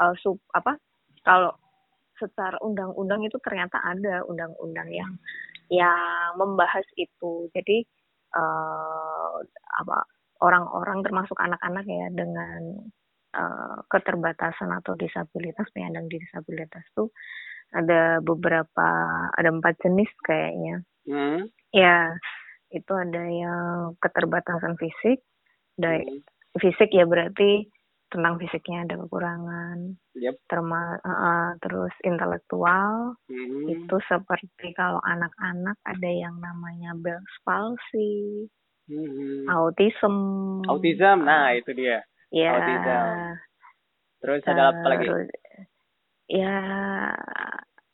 uh, 0.00 0.14
sub 0.20 0.38
apa 0.54 0.78
kalau 1.26 1.52
secara 2.20 2.54
undang-undang 2.62 3.26
itu 3.26 3.36
ternyata 3.42 3.82
ada 3.82 4.22
undang-undang 4.28 4.88
yang 4.92 5.12
yang 5.72 6.36
membahas 6.38 6.84
itu 6.94 7.48
jadi 7.56 7.82
uh, 8.36 9.42
apa 9.82 10.06
orang-orang 10.42 11.02
termasuk 11.06 11.38
anak-anak 11.38 11.86
ya 11.86 12.06
dengan 12.12 12.60
uh, 13.34 13.78
keterbatasan 13.88 14.70
atau 14.82 14.94
disabilitas 14.98 15.66
penyandang 15.72 16.06
disabilitas 16.10 16.84
tuh 16.92 17.10
ada 17.72 18.20
beberapa 18.20 18.88
ada 19.32 19.48
empat 19.48 19.80
jenis 19.80 20.10
kayaknya 20.28 20.84
hmm. 21.08 21.48
ya 21.72 22.12
itu 22.72 22.92
ada 22.92 23.22
yang 23.28 23.96
keterbatasan 24.00 24.76
fisik 24.76 25.24
dari 25.76 26.04
hmm. 26.04 26.60
fisik 26.60 26.92
ya 26.92 27.08
berarti 27.08 27.64
tentang 28.12 28.36
fisiknya 28.36 28.84
ada 28.84 28.94
kekurangan, 29.00 29.96
yep. 30.20 30.36
terma 30.46 31.00
uh, 31.00 31.56
terus 31.64 31.90
intelektual 32.04 33.16
hmm. 33.26 33.66
itu 33.72 33.96
seperti 34.04 34.76
kalau 34.76 35.00
anak-anak 35.00 35.80
ada 35.88 36.10
yang 36.12 36.36
namanya 36.36 36.92
Bell's 37.00 37.36
palsy, 37.42 38.46
hmm. 38.92 39.48
autism. 39.48 40.14
Autism, 40.68 41.24
nah 41.24 41.56
itu 41.56 41.72
dia. 41.72 42.04
Ya. 42.28 42.52
Autism. 42.60 43.06
Terus 44.22 44.42
ada 44.46 44.70
apa 44.70 44.86
lagi? 44.86 45.08
Ya 46.28 46.60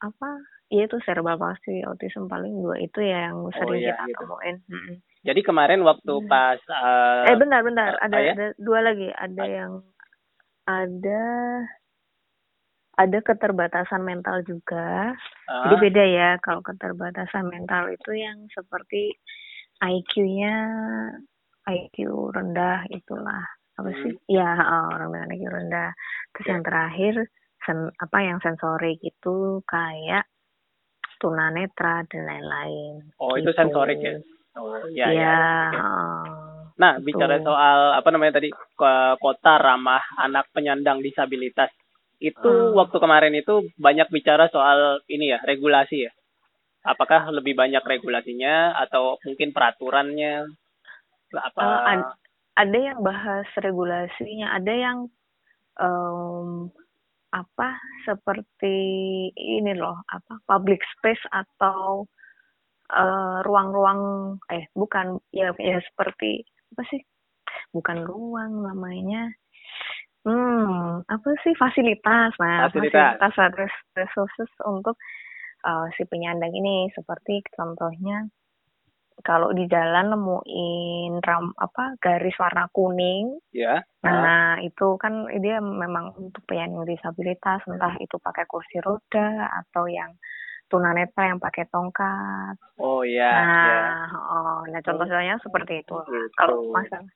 apa? 0.03 0.31
Ya 0.69 0.85
itu 0.85 1.01
cerebral 1.01 1.41
palsy, 1.41 1.81
autism 1.87 2.29
paling 2.29 2.53
dua 2.61 2.77
itu 2.77 3.01
ya 3.01 3.33
yang 3.33 3.49
sering 3.57 3.73
oh, 3.73 3.75
iya, 3.79 3.97
kita 3.97 4.05
gitu. 4.13 4.21
temuin. 4.27 4.57
Hmm. 4.69 4.95
Jadi 5.25 5.41
kemarin 5.43 5.81
waktu 5.83 6.13
hmm. 6.13 6.29
pas 6.29 6.61
uh, 6.69 7.25
eh 7.27 7.37
bentar 7.41 7.61
bentar 7.65 7.97
ada, 7.99 8.17
uh, 8.17 8.23
ya? 8.23 8.33
ada 8.37 8.47
dua 8.61 8.79
lagi 8.85 9.09
ada 9.11 9.45
yang 9.49 9.73
ada 10.69 11.25
ada 12.99 13.19
keterbatasan 13.25 14.05
mental 14.05 14.45
juga. 14.45 15.17
Uh. 15.49 15.65
Jadi 15.65 15.75
beda 15.89 16.05
ya 16.05 16.29
kalau 16.45 16.61
keterbatasan 16.61 17.49
mental 17.49 17.89
itu 17.89 18.11
yang 18.13 18.45
seperti 18.53 19.17
IQ-nya 19.81 20.55
IQ 21.71 21.97
rendah 22.35 22.85
itulah 22.91 23.47
apa 23.79 23.91
sih? 24.03 24.13
Hmm. 24.13 24.27
Ya 24.29 24.51
orang 24.93 25.15
dengan 25.15 25.33
IQ 25.33 25.45
rendah. 25.49 25.91
Terus 26.35 26.45
yeah. 26.45 26.53
yang 26.53 26.63
terakhir 26.67 27.15
sen, 27.63 27.79
apa 28.03 28.19
yang 28.21 28.39
sensori 28.43 28.99
gitu 28.99 29.63
kayak 29.65 30.27
tunanetra 31.23 32.03
dan 32.11 32.23
lain-lain. 32.27 33.15
Oh 33.23 33.39
gitu. 33.39 33.49
itu 33.49 33.51
sensorik 33.55 33.99
ya? 34.03 34.19
Oh 34.59 34.75
iya. 34.91 35.07
Ya. 35.15 35.23
ya. 35.23 35.39
Nah 36.79 37.03
bicara 37.03 37.43
soal 37.43 37.99
apa 37.99 38.09
namanya 38.15 38.39
tadi 38.39 38.55
kota 39.19 39.53
ramah 39.59 40.03
anak 40.23 40.47
penyandang 40.55 41.03
disabilitas. 41.03 41.75
Itu 42.19 42.51
hmm. 42.51 42.75
waktu 42.75 42.97
kemarin 42.99 43.35
itu 43.35 43.71
banyak 43.79 44.11
bicara 44.11 44.51
soal 44.51 45.03
ini 45.11 45.35
ya 45.35 45.39
regulasi 45.43 46.07
ya. 46.07 46.13
Apakah 46.87 47.31
lebih 47.35 47.59
banyak 47.59 47.83
regulasinya 47.83 48.79
atau 48.79 49.19
mungkin 49.27 49.51
peraturannya? 49.51 50.47
Apa? 51.35 51.61
Uh, 51.61 51.83
ad, 51.93 52.03
ada 52.59 52.79
yang 52.79 52.99
bahas 53.03 53.47
regulasinya 53.59 54.51
ada 54.55 54.73
yang 54.75 54.99
um, 55.79 56.71
apa 57.31 57.79
seperti 58.09 58.79
ini 59.37 59.77
loh 59.77 60.01
apa 60.09 60.41
public 60.49 60.81
space 60.97 61.23
atau 61.31 62.09
ruang-ruang 63.45 64.01
uh, 64.41 64.55
eh 64.57 64.65
bukan 64.73 65.21
ya 65.29 65.53
ya 65.61 65.77
seperti 65.93 66.41
apa 66.75 66.83
sih 66.89 67.01
bukan 67.73 68.05
ruang 68.05 68.65
namanya 68.65 69.33
Hmm, 70.27 71.07
apa 71.07 71.29
sih 71.41 71.55
fasilitas? 71.57 72.35
Nah, 72.37 72.69
fasilitas, 72.69 73.17
fasilitas 73.17 73.73
resources 73.97 74.51
untuk 74.67 74.99
uh, 75.65 75.87
si 75.97 76.05
penyandang 76.05 76.53
ini 76.53 76.91
seperti 76.93 77.41
contohnya 77.55 78.29
kalau 79.25 79.51
di 79.51 79.67
jalan 79.67 80.15
nemuin 80.15 81.25
ram 81.25 81.51
apa 81.59 81.97
garis 81.99 82.37
warna 82.39 82.69
kuning. 82.71 83.41
Ya. 83.57 83.83
Nah, 84.05 84.59
uh. 84.59 84.63
itu 84.63 85.01
kan 85.01 85.27
dia 85.41 85.59
memang 85.65 86.15
untuk 86.19 86.45
penyandang 86.45 86.87
disabilitas, 86.87 87.65
entah 87.67 87.97
itu 87.99 88.21
pakai 88.21 88.45
kursi 88.45 88.79
roda 88.85 89.49
atau 89.65 89.89
yang 89.89 90.13
tunanetra 90.69 91.33
yang 91.33 91.41
pakai 91.41 91.65
tongkat. 91.73 92.57
Oh 92.77 93.01
iya. 93.03 93.33
Nah, 93.33 93.67
ya. 93.69 93.81
oh, 94.15 94.61
nah 94.69 94.81
contohnya 94.85 95.41
seperti 95.41 95.83
itu. 95.83 95.97
Kalau 96.37 96.69
masalah 96.71 97.09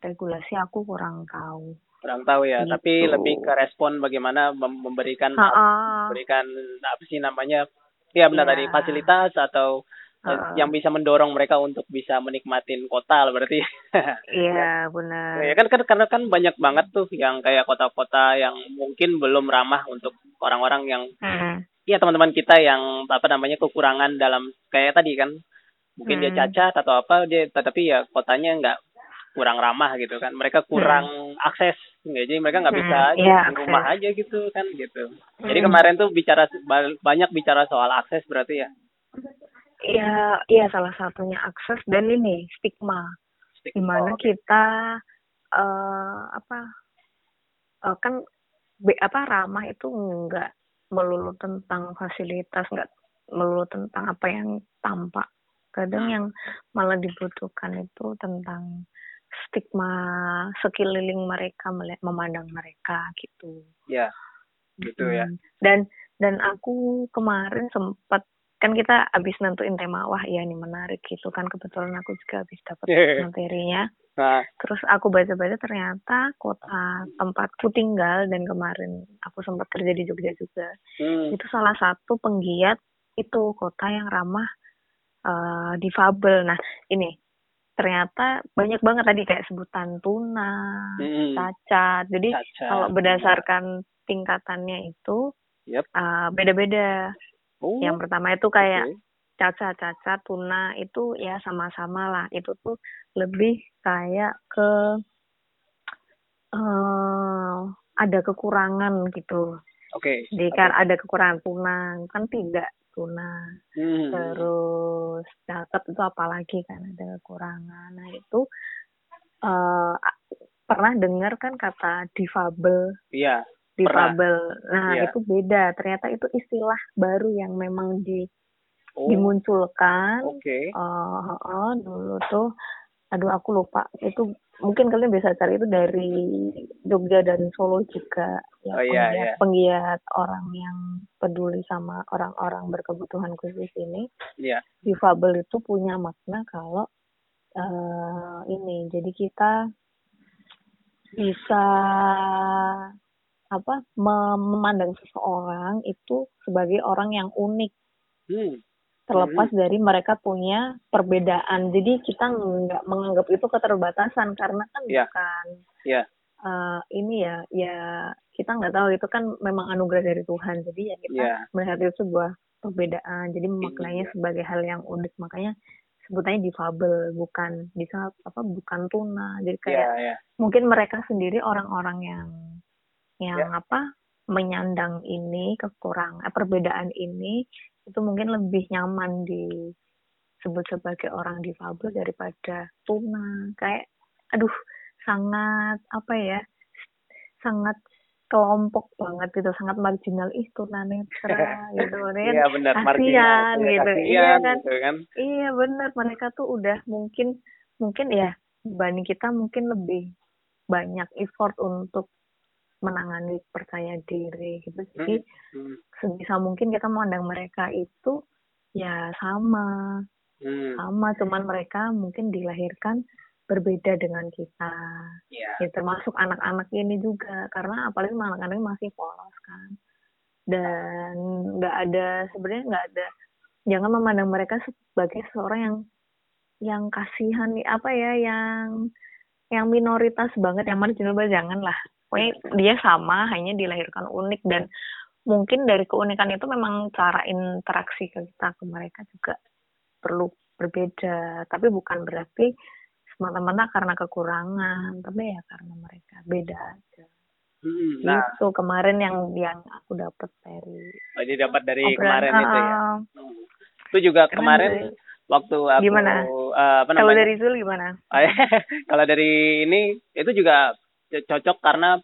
regulasi 0.00 0.56
aku 0.56 0.84
kurang 0.84 1.28
tahu 1.28 1.76
kurang 2.00 2.24
tahu 2.24 2.48
ya 2.48 2.64
gitu. 2.64 2.72
tapi 2.72 2.92
lebih 3.04 3.44
ke 3.44 3.52
respon 3.52 4.00
bagaimana 4.00 4.56
memberikan 4.56 5.36
ha 5.36 5.48
-ha. 5.52 5.68
memberikan 6.08 6.48
apa 6.80 7.02
sih 7.04 7.20
namanya 7.20 7.68
ya 8.16 8.26
benar 8.32 8.48
yeah. 8.48 8.52
tadi 8.56 8.64
fasilitas 8.72 9.30
atau 9.36 9.84
uh. 10.24 10.56
yang 10.56 10.72
bisa 10.72 10.88
mendorong 10.88 11.36
mereka 11.36 11.60
untuk 11.60 11.84
bisa 11.92 12.16
menikmatin 12.24 12.88
kota 12.88 13.28
berarti 13.36 13.60
iya 14.32 14.88
yeah, 14.88 14.88
benar 14.88 15.44
ya 15.44 15.52
kan, 15.52 15.68
kan 15.68 15.84
karena 15.84 16.06
kan 16.08 16.22
banyak 16.32 16.56
banget 16.56 16.88
tuh 16.90 17.06
yang 17.12 17.44
kayak 17.44 17.68
kota-kota 17.68 18.40
yang 18.40 18.56
mungkin 18.80 19.20
belum 19.20 19.52
ramah 19.52 19.84
untuk 19.92 20.16
orang-orang 20.40 20.82
yang 20.88 21.02
uh. 21.20 21.60
Ya 21.90 21.98
teman-teman 21.98 22.30
kita 22.30 22.54
yang 22.62 23.10
apa 23.10 23.26
namanya 23.26 23.58
kekurangan 23.58 24.14
dalam 24.14 24.54
kayak 24.70 24.94
tadi 24.94 25.18
kan 25.18 25.34
mungkin 25.98 26.22
hmm. 26.22 26.22
dia 26.22 26.32
cacat 26.38 26.74
atau 26.78 27.02
apa 27.02 27.26
dia 27.26 27.50
tetapi 27.50 27.90
ya 27.90 28.06
kotanya 28.14 28.54
nggak 28.62 28.78
kurang 29.34 29.58
ramah 29.58 29.98
gitu 29.98 30.22
kan 30.22 30.30
mereka 30.34 30.62
kurang 30.66 31.34
hmm. 31.34 31.34
akses 31.42 31.74
jadi 32.06 32.38
mereka 32.38 32.62
nggak 32.62 32.78
bisa 32.78 32.98
hmm, 32.98 33.10
aja 33.14 33.26
ya, 33.26 33.40
rumah 33.50 33.84
aja 33.90 34.08
gitu 34.14 34.40
kan 34.54 34.66
gitu 34.74 35.02
hmm. 35.10 35.50
jadi 35.50 35.58
kemarin 35.66 35.94
tuh 35.98 36.14
bicara 36.14 36.46
banyak 37.02 37.30
bicara 37.34 37.66
soal 37.66 37.90
akses 37.90 38.22
berarti 38.30 38.62
ya 38.62 38.68
iya 39.82 40.38
iya 40.46 40.66
salah 40.70 40.94
satunya 40.94 41.38
akses 41.42 41.82
dan 41.90 42.06
ini 42.06 42.46
stigma, 42.58 43.06
stigma. 43.58 43.74
di 43.74 43.82
mana 43.82 44.12
kita 44.18 44.64
uh, 45.54 46.20
apa 46.30 46.58
uh, 47.86 47.96
kan 47.98 48.22
be, 48.78 48.94
apa 48.98 49.20
ramah 49.26 49.64
itu 49.66 49.86
nggak 49.90 50.59
melulu 50.90 51.32
tentang 51.38 51.94
fasilitas 51.94 52.66
nggak 52.70 52.90
melulu 53.30 53.64
tentang 53.70 54.10
apa 54.10 54.26
yang 54.26 54.58
tampak 54.82 55.30
kadang 55.70 56.04
hmm. 56.06 56.14
yang 56.14 56.24
malah 56.74 56.98
dibutuhkan 56.98 57.78
itu 57.78 58.06
tentang 58.18 58.86
stigma 59.46 59.92
sekeliling 60.58 61.26
mereka 61.30 61.70
melihat 61.70 62.02
memandang 62.02 62.50
mereka 62.50 63.06
gitu. 63.18 63.62
Ya, 63.86 64.10
gitu 64.82 65.06
hmm. 65.06 65.14
ya. 65.14 65.26
Dan 65.62 65.86
dan 66.18 66.42
aku 66.42 67.06
kemarin 67.14 67.70
sempat 67.70 68.26
kan 68.60 68.76
kita 68.76 69.08
habis 69.14 69.32
nentuin 69.40 69.78
tema 69.80 70.04
wah 70.04 70.20
iya 70.28 70.44
ini 70.44 70.52
menarik 70.52 71.00
gitu 71.08 71.32
kan 71.32 71.48
kebetulan 71.48 71.96
aku 71.96 72.12
juga 72.26 72.44
habis 72.44 72.60
dapat 72.66 72.86
materinya. 73.30 73.86
Nah. 74.18 74.42
Terus 74.58 74.80
aku 74.90 75.06
baca-baca 75.08 75.56
ternyata 75.60 76.34
kota 76.36 77.06
tempatku 77.14 77.70
tinggal 77.70 78.26
dan 78.26 78.42
kemarin 78.42 79.06
aku 79.22 79.40
sempat 79.46 79.70
kerja 79.70 79.92
di 79.94 80.02
Jogja 80.08 80.34
juga. 80.34 80.68
Hmm. 80.98 81.30
Itu 81.30 81.44
salah 81.48 81.74
satu 81.78 82.18
penggiat 82.18 82.76
itu 83.14 83.42
kota 83.54 83.86
yang 83.86 84.10
ramah 84.10 84.48
uh, 85.24 85.72
difabel. 85.78 86.48
Nah, 86.48 86.58
ini 86.90 87.14
ternyata 87.78 88.44
banyak 88.52 88.84
banget 88.84 89.04
tadi 89.08 89.22
kayak 89.24 89.46
sebutan 89.48 90.02
tuna, 90.04 90.52
hmm. 91.00 91.32
cacat. 91.38 92.04
Jadi 92.10 92.28
cacat. 92.34 92.68
kalau 92.68 92.86
berdasarkan 92.92 93.64
tingkatannya 94.04 94.90
itu 94.90 95.32
yep. 95.70 95.86
uh, 95.94 96.28
beda-beda. 96.34 97.14
Oh. 97.60 97.80
Yang 97.80 98.04
pertama 98.04 98.34
itu 98.34 98.48
kayak 98.50 98.84
okay. 98.88 99.09
Cacat, 99.40 99.72
cacat, 99.80 100.20
tuna 100.28 100.76
itu 100.76 101.16
ya 101.16 101.40
sama-sama 101.40 102.12
lah. 102.12 102.26
Itu 102.28 102.52
tuh 102.60 102.76
lebih 103.16 103.56
kayak 103.80 104.36
ke 104.52 104.70
uh, 106.52 107.58
ada 107.96 108.18
kekurangan 108.20 109.08
gitu. 109.16 109.56
Oke. 109.96 110.28
Okay. 110.28 110.36
Jadi 110.36 110.52
kan 110.52 110.70
ada 110.76 110.94
kekurangan 111.00 111.40
tuna 111.40 111.96
kan 112.12 112.28
tidak 112.28 112.68
tuna 112.94 113.48
hmm. 113.78 114.10
terus 114.10 115.26
catat 115.46 115.82
itu 115.88 116.02
apalagi 116.02 116.58
kan 116.66 116.80
ada 116.84 117.16
kekurangan 117.22 117.90
nah 117.94 118.08
itu 118.10 118.40
uh, 119.46 119.94
pernah 120.66 120.92
dengar 120.98 121.34
kan 121.38 121.54
kata 121.56 122.10
difabel 122.14 122.94
iya 123.14 123.42
difabel 123.78 124.36
nah 124.68 124.98
iya. 124.98 125.08
itu 125.08 125.18
beda 125.22 125.74
ternyata 125.78 126.12
itu 126.12 126.26
istilah 126.36 126.78
baru 126.98 127.30
yang 127.32 127.56
memang 127.56 128.02
di 128.04 128.26
oh. 129.00 129.08
dimunculkan 129.08 130.20
okay. 130.28 130.68
uh, 130.76 131.32
uh, 131.40 131.72
dulu 131.80 132.20
tuh 132.28 132.52
aduh 133.10 133.32
aku 133.34 133.50
lupa 133.58 133.90
itu 133.98 134.30
mungkin 134.62 134.86
kalian 134.92 135.10
bisa 135.10 135.34
cari 135.34 135.58
itu 135.58 135.66
dari 135.66 136.12
Jogja 136.86 137.26
dan 137.26 137.50
Solo 137.56 137.82
juga 137.90 138.38
ya 138.62 138.74
oh, 138.76 138.84
iya, 138.84 138.86
penggiat, 138.86 139.12
iya. 139.16 139.34
penggiat 139.40 140.00
orang 140.14 140.46
yang 140.54 140.78
peduli 141.18 141.60
sama 141.66 142.06
orang-orang 142.14 142.70
berkebutuhan 142.70 143.34
khusus 143.34 143.72
ini 143.74 144.06
yeah. 144.38 144.62
difabel 144.84 145.42
itu 145.42 145.58
punya 145.58 145.98
makna 145.98 146.46
kalau 146.46 146.86
uh, 147.58 148.40
ini 148.46 148.86
jadi 148.92 149.10
kita 149.10 149.52
bisa 151.18 151.64
apa 153.50 153.74
memandang 153.98 154.94
seseorang 155.02 155.82
itu 155.82 156.30
sebagai 156.46 156.78
orang 156.86 157.10
yang 157.10 157.28
unik 157.34 157.72
hmm 158.30 158.69
terlepas 159.10 159.48
dari 159.50 159.78
mereka 159.82 160.14
punya 160.22 160.78
perbedaan. 160.94 161.74
Jadi 161.74 161.92
kita 162.06 162.30
nggak 162.30 162.84
menganggap 162.86 163.26
itu 163.28 163.46
keterbatasan 163.50 164.38
karena 164.38 164.64
kan 164.70 164.82
yeah. 164.86 165.06
bukan 165.10 165.46
yeah. 165.82 166.04
Uh, 166.40 166.80
ini 166.88 167.20
ya 167.20 167.44
ya 167.52 167.76
kita 168.32 168.56
nggak 168.56 168.72
tahu 168.72 168.96
itu 168.96 169.06
kan 169.10 169.36
memang 169.42 169.68
anugerah 169.74 170.06
dari 170.06 170.22
Tuhan. 170.22 170.62
Jadi 170.64 170.82
ya 170.94 170.96
kita 171.02 171.20
yeah. 171.20 171.40
melihat 171.52 171.82
itu 171.82 172.06
sebuah 172.06 172.30
perbedaan. 172.62 173.34
Jadi 173.34 173.46
memaknainya 173.50 174.04
yeah. 174.08 174.12
sebagai 174.14 174.44
hal 174.46 174.60
yang 174.62 174.80
unik. 174.86 175.12
Makanya 175.18 175.52
sebutannya 176.08 176.40
difabel 176.46 177.12
bukan 177.12 177.68
bisa 177.74 178.14
apa 178.24 178.40
bukan 178.40 178.86
tuna. 178.88 179.42
Jadi 179.42 179.58
kayak 179.60 179.86
yeah, 179.98 180.14
yeah. 180.14 180.16
mungkin 180.38 180.70
mereka 180.70 181.02
sendiri 181.10 181.42
orang-orang 181.42 181.98
yang 182.00 182.28
yang 183.20 183.36
yeah. 183.36 183.60
apa 183.60 183.92
menyandang 184.30 185.02
ini 185.02 185.58
kekurangan 185.58 186.22
eh, 186.22 186.32
perbedaan 186.32 186.88
ini 186.94 187.44
itu 187.88 187.98
mungkin 188.02 188.28
lebih 188.32 188.68
nyaman 188.68 189.24
disebut 189.24 190.64
sebagai 190.68 191.08
orang 191.12 191.40
difabel 191.40 191.92
daripada 191.94 192.68
tuna 192.84 193.52
kayak 193.56 193.88
aduh 194.30 194.52
sangat 195.04 195.80
apa 195.90 196.14
ya 196.14 196.40
sangat 197.40 197.76
kelompok 198.30 198.94
banget 198.94 199.28
gitu 199.34 199.50
sangat 199.58 199.76
marginal. 199.82 200.30
Ih 200.30 200.46
tunanetra 200.54 201.66
gitu 201.76 201.96
kan 201.98 202.14
iya 202.14 202.46
benar 202.46 202.74
kasihan 202.78 203.56
gitu. 203.58 203.92
Iya 204.06 204.22
kan? 204.38 204.58
gitu 204.62 204.72
kan. 204.78 204.94
Iya 205.18 205.48
benar. 205.58 205.88
Mereka 205.98 206.26
tuh 206.38 206.46
udah 206.46 206.78
mungkin 206.86 207.42
mungkin 207.82 208.06
ya 208.14 208.30
dibanding 208.62 209.02
kita 209.08 209.34
mungkin 209.34 209.72
lebih 209.72 210.14
banyak 210.70 211.10
effort 211.18 211.58
untuk 211.58 212.06
menangani 212.80 213.36
percaya 213.52 214.00
diri 214.08 214.64
gitu 214.64 214.80
jadi 214.96 215.20
hmm. 215.56 215.76
sebisa 216.00 216.40
mungkin 216.40 216.72
kita 216.72 216.88
memandang 216.88 217.28
mereka 217.28 217.68
itu 217.72 218.24
ya 218.72 219.12
sama 219.20 220.00
hmm. 220.40 220.80
sama 220.80 221.08
cuman 221.20 221.42
mereka 221.44 221.92
mungkin 221.92 222.32
dilahirkan 222.32 223.04
berbeda 223.50 223.98
dengan 223.98 224.30
kita 224.30 224.74
yeah. 225.28 225.58
ya 225.58 225.68
termasuk 225.74 226.14
anak-anak 226.14 226.70
ini 226.70 227.02
juga 227.02 227.50
karena 227.50 227.90
apalagi 227.90 228.14
anak-anak 228.14 228.62
masih 228.62 228.94
polos 228.94 229.36
kan 229.42 229.70
dan 230.46 231.14
nggak 231.58 231.74
ada 231.90 232.08
sebenarnya 232.30 232.64
nggak 232.70 232.86
ada 232.94 233.06
jangan 233.68 233.90
memandang 233.92 234.30
mereka 234.30 234.56
sebagai 234.64 235.26
seorang 235.34 235.60
yang 235.60 235.76
yang 236.60 236.82
kasihan 236.92 237.50
nih 237.52 237.66
apa 237.66 237.90
ya 237.90 238.12
yang 238.20 238.88
yang 239.50 239.66
minoritas 239.66 240.30
banget 240.38 240.70
yang 240.70 240.78
marginal 240.78 241.14
jangan 241.26 241.58
lah 241.58 241.74
pokoknya 242.10 242.30
dia 242.58 242.74
sama 242.82 243.30
hanya 243.30 243.54
dilahirkan 243.54 244.06
unik 244.10 244.42
dan 244.46 244.66
mungkin 245.28 245.68
dari 245.68 245.84
keunikan 245.84 246.32
itu 246.32 246.46
memang 246.48 246.88
cara 246.90 247.22
interaksi 247.28 248.08
kita 248.10 248.56
ke 248.56 248.64
mereka 248.64 249.04
juga 249.10 249.36
perlu 250.00 250.26
berbeda. 250.56 251.44
Tapi 251.46 251.66
bukan 251.68 252.02
berarti 252.02 252.52
semata-mata 253.14 253.68
karena 253.68 253.94
kekurangan 253.94 255.04
tapi 255.04 255.22
ya 255.28 255.40
karena 255.44 255.74
mereka 255.76 256.16
beda 256.24 256.56
aja. 256.56 257.04
Hmm, 257.60 257.94
nah. 258.00 258.24
Itu 258.32 258.48
kemarin 258.56 258.96
yang 258.98 259.16
yang 259.36 259.60
aku 259.68 259.92
dapat 259.92 260.32
dari 260.40 260.80
oh, 260.88 261.22
jadi 261.28 261.44
dapat 261.44 261.62
dari 261.68 261.84
kemarin 261.92 262.32
itu 262.32 262.58
ya? 262.58 262.76
Hmm. 263.12 263.40
itu 263.90 263.98
juga 264.06 264.22
kemarin 264.32 264.70
dari, 264.70 265.09
waktu 265.30 265.56
aku 265.56 265.82
gimana? 265.86 266.26
uh, 266.26 266.78
apa 266.82 266.90
namanya? 266.90 267.00
kalau 267.06 267.14
dari 267.14 267.34
Zul 267.38 267.54
gimana? 267.54 267.86
Kalau 268.90 269.04
dari 269.06 269.32
ini 269.64 269.80
itu 270.12 270.30
juga 270.34 270.74
cocok 271.10 271.56
karena 271.62 271.96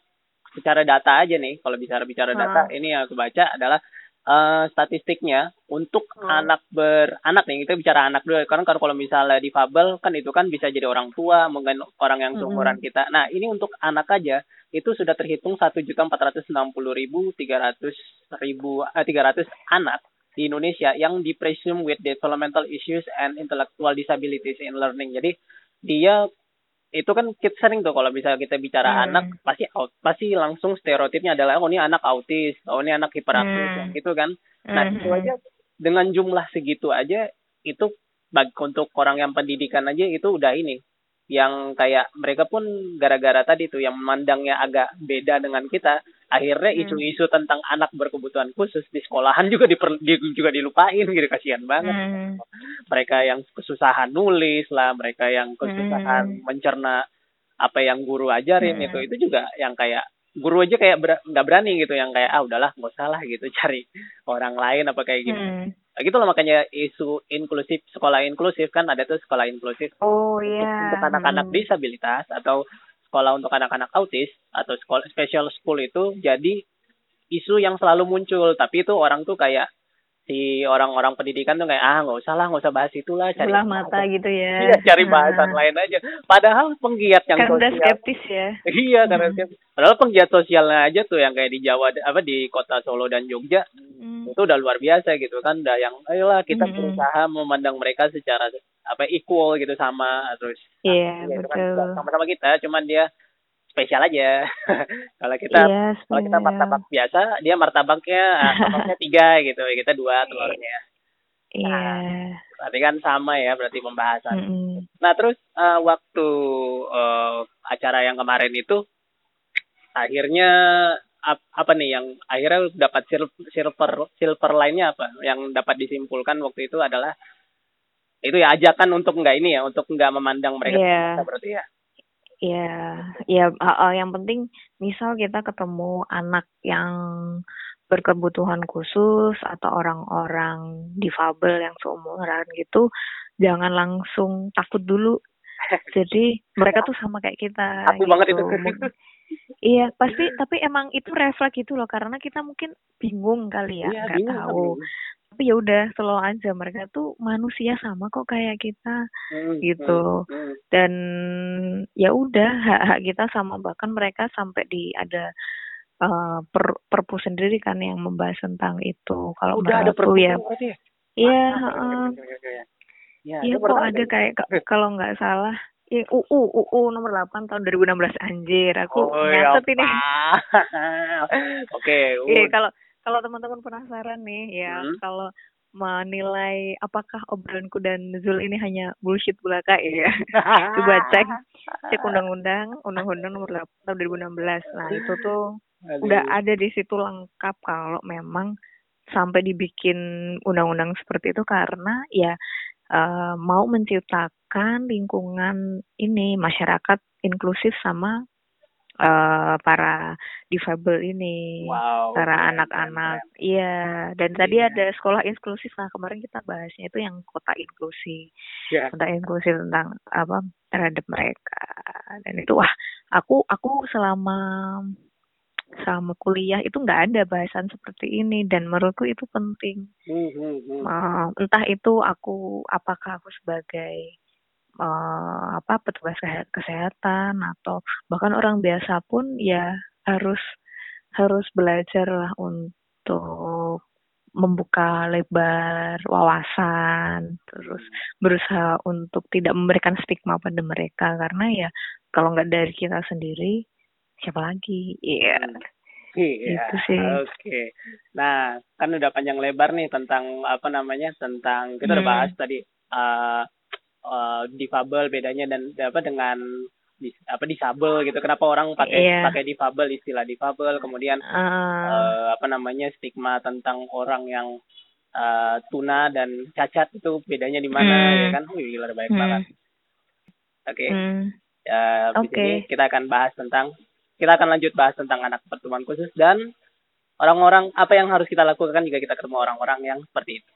secara 0.55 0.87
data 0.87 1.27
aja 1.27 1.35
nih. 1.37 1.59
Kalau 1.59 1.77
bicara 1.77 2.07
bicara 2.07 2.33
data 2.33 2.71
ini 2.71 2.95
yang 2.95 3.11
aku 3.11 3.19
baca 3.19 3.59
adalah 3.59 3.83
uh, 4.31 4.65
statistiknya 4.71 5.51
untuk 5.67 6.07
hmm. 6.15 6.31
anak 6.31 6.63
beranak 6.71 7.45
nih 7.51 7.67
kita 7.67 7.75
bicara 7.75 8.07
anak 8.07 8.23
dulu. 8.23 8.39
Karena 8.47 8.63
kalau 8.63 8.95
misalnya 8.95 9.43
difabel 9.43 9.99
kan 9.99 10.15
itu 10.15 10.31
kan 10.31 10.47
bisa 10.47 10.71
jadi 10.71 10.87
orang 10.87 11.11
tua 11.11 11.51
mungkin 11.51 11.83
orang 11.99 12.23
yang 12.23 12.33
seumuran 12.39 12.79
hmm. 12.79 12.85
kita. 12.87 13.11
Nah 13.11 13.27
ini 13.35 13.51
untuk 13.51 13.75
anak 13.83 14.07
aja 14.15 14.47
itu 14.71 14.93
sudah 14.95 15.15
terhitung 15.15 15.59
satu 15.59 15.83
juta 15.83 16.07
empat 16.07 16.31
ratus 16.31 16.47
enam 16.51 16.75
puluh 16.75 16.95
ribu 16.95 17.31
tiga 17.39 17.59
ratus 17.59 17.95
ribu 18.43 18.83
eh, 18.83 19.05
tiga 19.07 19.31
ratus 19.31 19.47
anak 19.71 20.03
di 20.37 20.53
Indonesia 20.53 20.93
yang 20.93 21.25
di 21.25 21.33
presume 21.33 21.83
with 21.83 22.01
developmental 22.05 22.69
issues 22.69 23.03
and 23.17 23.41
intellectual 23.41 23.97
disabilities 23.97 24.61
in 24.61 24.77
learning 24.77 25.17
jadi 25.17 25.33
dia 25.81 26.29
itu 26.95 27.11
kan 27.11 27.27
kita 27.37 27.57
sering 27.59 27.83
tuh 27.83 27.93
kalau 27.93 28.15
bisa 28.15 28.39
kita 28.39 28.57
bicara 28.63 28.89
hmm. 28.93 29.05
anak 29.11 29.25
pasti 29.43 29.65
pasti 30.01 30.27
langsung 30.33 30.79
stereotipnya 30.79 31.35
adalah 31.35 31.59
oh 31.59 31.67
ini 31.67 31.83
anak 31.83 32.01
autis 32.05 32.55
oh 32.71 32.79
ini 32.81 32.95
anak 32.95 33.11
hiperaktif 33.13 33.91
hmm. 33.91 33.93
gitu 33.97 34.13
kan 34.15 34.31
nah 34.65 34.87
hmm. 34.87 35.03
itu 35.03 35.09
aja 35.11 35.33
dengan 35.77 36.09
jumlah 36.15 36.47
segitu 36.55 36.95
aja 36.95 37.29
itu 37.67 37.93
bagi 38.31 38.55
untuk 38.57 38.89
orang 38.97 39.21
yang 39.21 39.33
pendidikan 39.35 39.85
aja 39.89 40.07
itu 40.07 40.29
udah 40.29 40.55
ini 40.55 40.81
yang 41.27 41.75
kayak 41.75 42.07
mereka 42.15 42.47
pun 42.47 42.63
gara-gara 43.03 43.43
tadi 43.43 43.67
tuh 43.67 43.83
yang 43.83 43.99
memandangnya 43.99 44.63
agak 44.63 44.95
beda 45.03 45.43
dengan 45.43 45.67
kita 45.67 45.99
akhirnya 46.27 46.75
hmm. 46.75 46.83
isu-isu 46.87 47.31
tentang 47.31 47.63
anak 47.71 47.95
berkebutuhan 47.95 48.51
khusus 48.59 48.83
di 48.91 48.99
sekolahan 48.99 49.47
juga 49.47 49.71
diper, 49.71 49.95
di, 50.03 50.19
juga 50.35 50.51
dilupain 50.51 51.07
gitu 51.07 51.29
kasihan 51.31 51.63
banget 51.63 51.95
hmm. 51.95 52.43
mereka 52.91 53.23
yang 53.23 53.47
kesusahan 53.55 54.11
nulis 54.11 54.67
lah 54.75 54.91
mereka 54.99 55.31
yang 55.31 55.55
kesusahan 55.55 56.27
hmm. 56.27 56.43
mencerna 56.43 57.07
apa 57.57 57.79
yang 57.81 58.03
guru 58.03 58.29
ajarin 58.35 58.77
hmm. 58.77 58.87
itu 58.91 58.99
itu 59.07 59.15
juga 59.31 59.47
yang 59.55 59.79
kayak 59.79 60.03
guru 60.37 60.61
aja 60.61 60.77
kayak 60.77 61.01
nggak 61.01 61.45
ber, 61.47 61.49
berani 61.49 61.81
gitu 61.81 61.97
yang 61.97 62.13
kayak 62.13 62.29
ah 62.29 62.45
udahlah 62.45 62.71
nggak 62.77 62.93
usah 62.93 63.09
lah 63.09 63.21
gitu 63.25 63.47
cari 63.63 63.89
orang 64.29 64.59
lain 64.59 64.85
apa 64.91 65.03
kayak 65.07 65.23
gitu 65.31 65.41
hmm. 65.41 65.67
nah, 65.73 66.01
gitu 66.05 66.17
loh 66.19 66.29
makanya 66.29 66.67
isu 66.69 67.25
inklusif 67.33 67.87
sekolah 67.95 68.27
inklusif 68.29 68.69
kan 68.75 68.91
ada 68.91 69.09
tuh 69.09 69.23
sekolah 69.23 69.49
inklusif 69.49 69.95
oh 70.05 70.43
iya 70.45 70.61
yeah. 70.61 70.83
untuk 70.91 71.07
anak-anak 71.07 71.47
hmm. 71.49 71.55
disabilitas 71.55 72.27
atau 72.29 72.69
sekolah 73.07 73.39
untuk 73.39 73.51
anak-anak 73.51 73.91
autis 73.95 74.29
atau 74.51 74.75
sekolah 74.75 75.07
special 75.09 75.49
school 75.55 75.79
itu 75.79 76.19
jadi 76.21 76.63
isu 77.31 77.59
yang 77.59 77.79
selalu 77.79 78.07
muncul. 78.07 78.55
Tapi 78.55 78.83
itu 78.87 78.95
orang 78.95 79.23
tuh 79.27 79.39
kayak 79.39 79.71
si 80.27 80.67
orang-orang 80.67 81.15
pendidikan 81.15 81.55
tuh 81.55 81.71
kayak 81.71 81.79
ah 81.81 82.03
nggak 82.03 82.19
usah 82.19 82.35
lah 82.35 82.51
nggak 82.51 82.63
usah 82.67 82.75
bahas 82.75 82.93
itulah 82.99 83.31
cari 83.31 83.47
Belah 83.47 83.63
mata 83.63 83.99
gitu 84.11 84.27
ya 84.27 84.55
iya 84.67 84.77
cari 84.83 85.07
bahasan 85.07 85.55
nah. 85.55 85.57
lain 85.63 85.75
aja 85.79 85.99
padahal 86.27 86.67
penggiat 86.83 87.23
yang 87.31 87.39
karena 87.39 87.51
sosial 87.55 87.75
skeptis 87.79 88.21
ya 88.27 88.49
iya 88.67 89.03
karena 89.07 89.31
hmm. 89.31 89.35
skeptis 89.39 89.59
padahal 89.71 89.97
penggiat 90.03 90.29
sosialnya 90.29 90.79
aja 90.83 91.01
tuh 91.07 91.23
yang 91.23 91.31
kayak 91.31 91.55
di 91.55 91.63
Jawa 91.63 91.95
apa 92.03 92.21
di 92.27 92.51
kota 92.51 92.83
Solo 92.83 93.07
dan 93.07 93.31
Jogja 93.31 93.63
hmm. 93.71 94.35
itu 94.35 94.41
udah 94.43 94.59
luar 94.59 94.83
biasa 94.83 95.15
gitu 95.15 95.39
kan 95.39 95.63
udah 95.63 95.77
yang 95.79 95.95
ayolah 96.11 96.43
kita 96.43 96.67
hmm. 96.67 96.75
berusaha 96.75 97.23
memandang 97.31 97.79
mereka 97.79 98.11
secara 98.11 98.51
apa 98.83 99.07
equal 99.07 99.55
gitu 99.63 99.79
sama 99.79 100.27
terus 100.43 100.59
iya 100.83 101.23
yeah, 101.23 101.39
betul 101.39 101.79
kan, 101.79 101.95
sama-sama 101.95 102.27
kita 102.27 102.59
cuman 102.67 102.83
dia 102.83 103.07
spesial 103.77 104.09
aja. 104.09 104.49
kalau 105.21 105.37
kita 105.37 105.61
yes, 105.69 106.01
kalau 106.09 106.23
kita 106.25 106.39
martabak 106.41 106.83
biasa, 106.89 107.21
dia 107.45 107.55
martabaknya 107.61 108.25
ah, 108.41 108.55
martabaknya 108.57 108.97
tiga 108.97 109.29
gitu, 109.45 109.61
kita 109.61 109.93
dua 109.93 110.25
telurnya. 110.25 110.77
Iya. 111.53 111.69
Nah, 111.69 112.33
berarti 112.57 112.79
kan 112.81 112.97
sama 113.05 113.37
ya, 113.37 113.53
berarti 113.53 113.79
pembahasan. 113.85 114.37
Mm 114.41 114.49
-hmm. 114.49 114.77
Nah 115.05 115.13
terus 115.13 115.37
uh, 115.61 115.85
waktu 115.85 116.29
uh, 116.89 117.45
acara 117.69 118.09
yang 118.09 118.17
kemarin 118.17 118.53
itu, 118.57 118.89
akhirnya 119.93 120.51
ap, 121.21 121.45
apa 121.53 121.73
nih 121.77 122.01
yang 122.01 122.07
akhirnya 122.33 122.73
dapat 122.81 123.05
silver 123.53 124.09
silver 124.17 124.53
lainnya 124.57 124.97
apa? 124.97 125.13
Yang 125.21 125.53
dapat 125.53 125.77
disimpulkan 125.85 126.41
waktu 126.41 126.73
itu 126.73 126.81
adalah 126.81 127.13
itu 128.25 128.41
ya 128.41 128.57
ajakan 128.57 128.97
untuk 128.97 129.21
enggak 129.21 129.37
ini 129.37 129.53
ya, 129.53 129.61
untuk 129.69 129.85
enggak 129.93 130.11
memandang 130.17 130.57
mereka 130.57 130.81
yeah. 130.81 131.21
berarti 131.21 131.61
ya. 131.61 131.65
Ya, 132.37 133.01
ya 133.25 133.49
uh, 133.49 133.93
yang 133.97 134.13
penting 134.13 134.53
misal 134.77 135.17
kita 135.17 135.41
ketemu 135.41 136.05
anak 136.13 136.45
yang 136.61 136.93
berkebutuhan 137.89 138.61
khusus 138.69 139.39
atau 139.41 139.71
orang-orang 139.73 140.91
difabel 141.01 141.65
yang 141.65 141.77
seumuran 141.81 142.45
gitu, 142.61 142.93
jangan 143.41 143.73
langsung 143.73 144.53
takut 144.53 144.85
dulu. 144.85 145.17
Jadi 145.97 146.45
mereka 146.61 146.85
tuh 146.85 146.93
sama 147.01 147.25
kayak 147.25 147.41
kita. 147.41 147.89
Aku 147.97 148.05
gitu. 148.05 148.11
banget 148.11 148.27
itu. 148.37 148.45
iya, 149.65 149.89
pasti 149.97 150.29
tapi 150.37 150.61
emang 150.61 150.93
itu 150.93 151.09
refleks 151.17 151.57
gitu 151.57 151.73
loh 151.73 151.89
karena 151.89 152.21
kita 152.21 152.45
mungkin 152.45 152.77
bingung 153.01 153.49
kali 153.49 153.81
ya, 153.81 153.89
iya, 153.89 154.03
nggak 154.13 154.21
iya, 154.21 154.29
tahu. 154.29 154.77
Bingung 154.77 155.15
tapi 155.37 155.53
ya 155.53 155.61
udah 155.61 155.93
slow 155.93 156.17
aja. 156.17 156.57
Mereka 156.57 156.89
tuh 156.97 157.13
manusia 157.21 157.77
sama 157.85 158.09
kok 158.09 158.25
kayak 158.25 158.57
kita 158.57 159.05
hmm, 159.37 159.61
gitu. 159.61 160.25
hmm, 160.25 160.33
hmm. 160.33 160.53
dan 160.73 160.93
ya 161.93 162.17
udah 162.17 162.51
hak 162.57 162.83
hak 162.89 163.01
kita 163.05 163.29
sama. 163.37 163.61
Bahkan 163.61 163.93
mereka 163.93 164.33
sampai 164.33 164.65
di 164.73 164.97
ada 164.97 165.29
uh, 166.01 166.41
per, 166.49 166.81
perpu 166.89 167.21
sendiri 167.21 167.61
kan 167.61 167.77
yang 167.85 168.01
membahas 168.01 168.41
tentang 168.41 168.81
itu. 168.81 169.37
Kalau 169.37 169.61
udah 169.61 169.85
ada 169.85 169.93
perpu 169.93 170.17
ya, 170.17 170.41
ya? 170.57 170.73
Iya 171.21 171.45
uh, 171.53 172.09
ya, 173.21 173.39
ya 173.45 173.57
kok 173.61 173.77
ada 173.77 174.03
kayak 174.09 174.33
kalau 174.65 174.97
nggak 174.97 175.21
salah 175.21 175.53
Ya, 175.87 176.03
UU, 176.11 176.51
UU 176.51 176.91
nomor 176.91 177.15
8 177.15 177.47
tahun 177.47 177.63
2016 177.63 178.19
anjir. 178.19 178.75
Aku 178.75 179.07
oh, 179.07 179.31
ya 179.31 179.55
nyatet 179.55 179.71
ini. 179.71 179.87
Oke, 181.23 181.39
okay, 181.79 182.07
Iya, 182.27 182.43
kalau 182.51 182.75
kalau 183.07 183.23
teman-teman 183.23 183.63
penasaran 183.63 184.21
nih 184.27 184.67
ya 184.67 184.83
hmm. 184.83 184.99
kalau 184.99 185.31
menilai 185.77 186.75
apakah 186.81 187.21
obrolanku 187.29 187.79
dan 187.79 188.01
Zul 188.25 188.41
ini 188.41 188.57
hanya 188.57 188.97
bullshit 189.05 189.37
belaka 189.45 189.77
ya. 189.77 190.09
Coba 190.81 191.05
cek 191.13 191.29
cek 191.93 192.01
undang-undang 192.01 192.81
undang-undang 192.83 193.37
nomor 193.37 193.51
8 193.53 193.85
tahun 193.85 194.01
2016. 194.41 194.73
Nah, 194.73 194.89
itu 194.91 195.13
tuh 195.21 195.61
Aduh. 195.85 196.03
udah 196.09 196.23
ada 196.33 196.53
di 196.57 196.73
situ 196.73 196.97
lengkap 196.97 197.57
kalau 197.61 198.01
memang 198.09 198.57
sampai 199.13 199.45
dibikin 199.45 199.99
undang-undang 200.43 200.97
seperti 200.99 201.31
itu 201.31 201.45
karena 201.47 202.03
ya 202.11 202.35
uh, 202.91 203.39
mau 203.39 203.69
menciptakan 203.71 204.91
lingkungan 204.91 205.85
ini 206.01 206.35
masyarakat 206.35 206.99
inklusif 207.23 207.77
sama 207.85 208.27
uh, 209.01 209.55
para 209.61 210.17
difabel 210.49 211.03
ini, 211.05 211.65
wow, 211.69 212.13
para 212.17 212.53
anak-anak. 212.53 213.21
Iya, 213.41 214.13
dan 214.17 214.31
yeah. 214.33 214.39
tadi 214.39 214.57
ada 214.61 214.85
sekolah 214.97 215.23
inklusif. 215.25 215.73
Nah, 215.77 215.89
kemarin 215.93 216.21
kita 216.21 216.41
bahasnya 216.45 216.89
itu 216.89 216.99
yang 217.01 217.21
kota 217.29 217.53
inklusi. 217.57 218.31
Yeah. 218.73 218.93
Kota 218.93 219.07
inklusif 219.09 219.55
tentang 219.57 219.97
apa 220.11 220.45
terhadap 220.73 221.05
mereka. 221.09 221.63
Dan 222.25 222.43
itu 222.43 222.53
wah, 222.57 222.71
aku 223.13 223.45
aku 223.47 223.85
selama 223.91 224.39
sama 225.83 226.15
kuliah 226.23 226.63
itu 226.63 226.79
nggak 226.79 227.11
ada 227.11 227.23
bahasan 227.27 227.67
seperti 227.67 228.23
ini 228.23 228.47
dan 228.47 228.71
menurutku 228.71 229.03
itu 229.05 229.27
penting. 229.35 229.91
Mm 230.07 230.29
-hmm. 230.31 230.83
uh, 230.87 231.29
entah 231.37 231.65
itu 231.67 232.01
aku 232.01 232.63
apakah 232.71 233.19
aku 233.19 233.29
sebagai 233.43 234.15
uh, 234.81 235.61
apa 235.61 235.81
petugas 235.83 236.17
kesehatan 236.53 237.41
atau 237.41 237.81
bahkan 238.09 238.33
orang 238.33 238.61
biasa 238.61 239.05
pun 239.09 239.37
ya 239.41 239.77
harus 240.07 240.41
harus 241.17 241.47
belajar 241.57 242.07
lah 242.07 242.33
untuk 242.37 243.81
membuka 244.37 245.09
lebar 245.09 245.97
wawasan 246.05 247.41
terus 247.49 247.81
berusaha 248.21 248.77
untuk 248.85 249.25
tidak 249.33 249.57
memberikan 249.57 249.97
stigma 250.05 250.37
pada 250.37 250.61
mereka 250.61 251.17
karena 251.17 251.67
ya 251.67 251.69
kalau 252.13 252.37
nggak 252.37 252.53
dari 252.53 252.73
kita 252.77 253.01
sendiri 253.09 253.65
siapa 254.21 254.41
lagi 254.45 255.01
iya 255.01 255.41
yeah. 255.41 255.75
Iya, 256.17 256.65
itu 256.73 256.77
sih. 256.89 256.97
Oke. 256.97 257.29
Okay. 257.29 257.65
Nah, 258.17 258.57
kan 258.81 258.89
udah 258.89 259.13
panjang 259.13 259.37
lebar 259.37 259.77
nih 259.77 259.93
tentang 259.93 260.49
apa 260.49 260.73
namanya 260.73 261.13
tentang 261.21 261.77
kita 261.77 261.93
hmm. 261.93 261.97
udah 262.01 262.07
bahas 262.09 262.33
tadi 262.33 262.65
uh, 262.89 263.45
uh, 264.07 264.47
difabel 264.55 265.11
bedanya 265.11 265.51
dan 265.51 265.75
apa 265.75 266.01
dengan 266.01 266.39
di, 266.97 267.13
apa 267.29 267.45
disabel 267.45 268.09
gitu 268.09 268.17
kenapa 268.25 268.49
orang 268.49 268.73
pakai 268.73 269.01
yeah. 269.05 269.25
pakai 269.29 269.45
difabel 269.45 269.93
istilah 269.93 270.25
difabel 270.25 270.81
kemudian 270.81 271.21
uh. 271.21 271.37
Uh, 271.37 272.27
apa 272.33 272.47
namanya 272.49 272.89
stigma 272.97 273.37
tentang 273.45 273.85
orang 273.93 274.25
yang 274.25 274.49
uh, 275.13 275.61
tuna 275.69 276.09
dan 276.09 276.49
cacat 276.57 276.89
itu 276.97 277.21
bedanya 277.29 277.61
di 277.61 277.69
mana 277.69 277.95
hmm. 277.95 278.17
ya 278.17 278.29
kan 278.33 278.45
wih 278.57 278.67
gila 278.73 278.97
banyak 278.97 279.13
hmm. 279.13 279.21
banget 279.21 279.43
oke 279.45 280.73
okay. 280.73 280.89
hmm. 280.89 281.23
ya 281.69 281.83
okay. 282.17 282.53
kita 282.65 282.89
akan 282.89 283.13
bahas 283.13 283.37
tentang 283.37 283.77
kita 284.17 284.33
akan 284.33 284.57
lanjut 284.57 284.73
bahas 284.73 284.97
tentang 284.97 285.21
anak 285.21 285.45
pertemuan 285.45 285.85
khusus 285.85 286.09
dan 286.17 286.57
orang-orang 287.21 287.69
apa 287.77 287.93
yang 287.93 288.09
harus 288.09 288.25
kita 288.29 288.41
lakukan 288.45 288.89
jika 288.89 289.05
kita 289.05 289.15
ketemu 289.21 289.37
orang-orang 289.37 289.81
yang 289.85 289.99
seperti 290.01 290.41
itu 290.41 290.51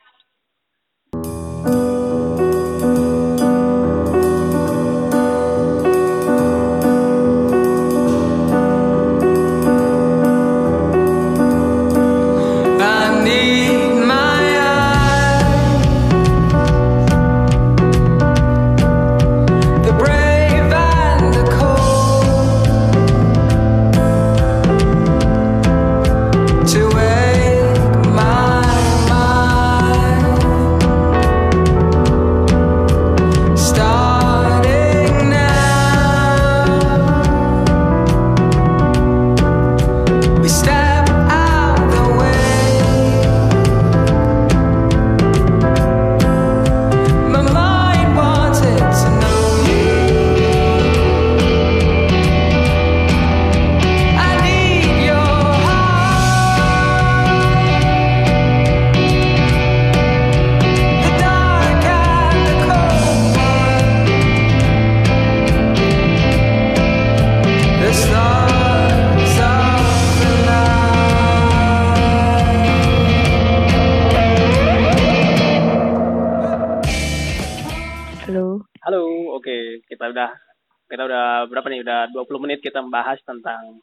udah 81.83 82.13
20 82.13 82.43
menit 82.45 82.59
kita 82.61 82.81
membahas 82.85 83.19
tentang 83.25 83.81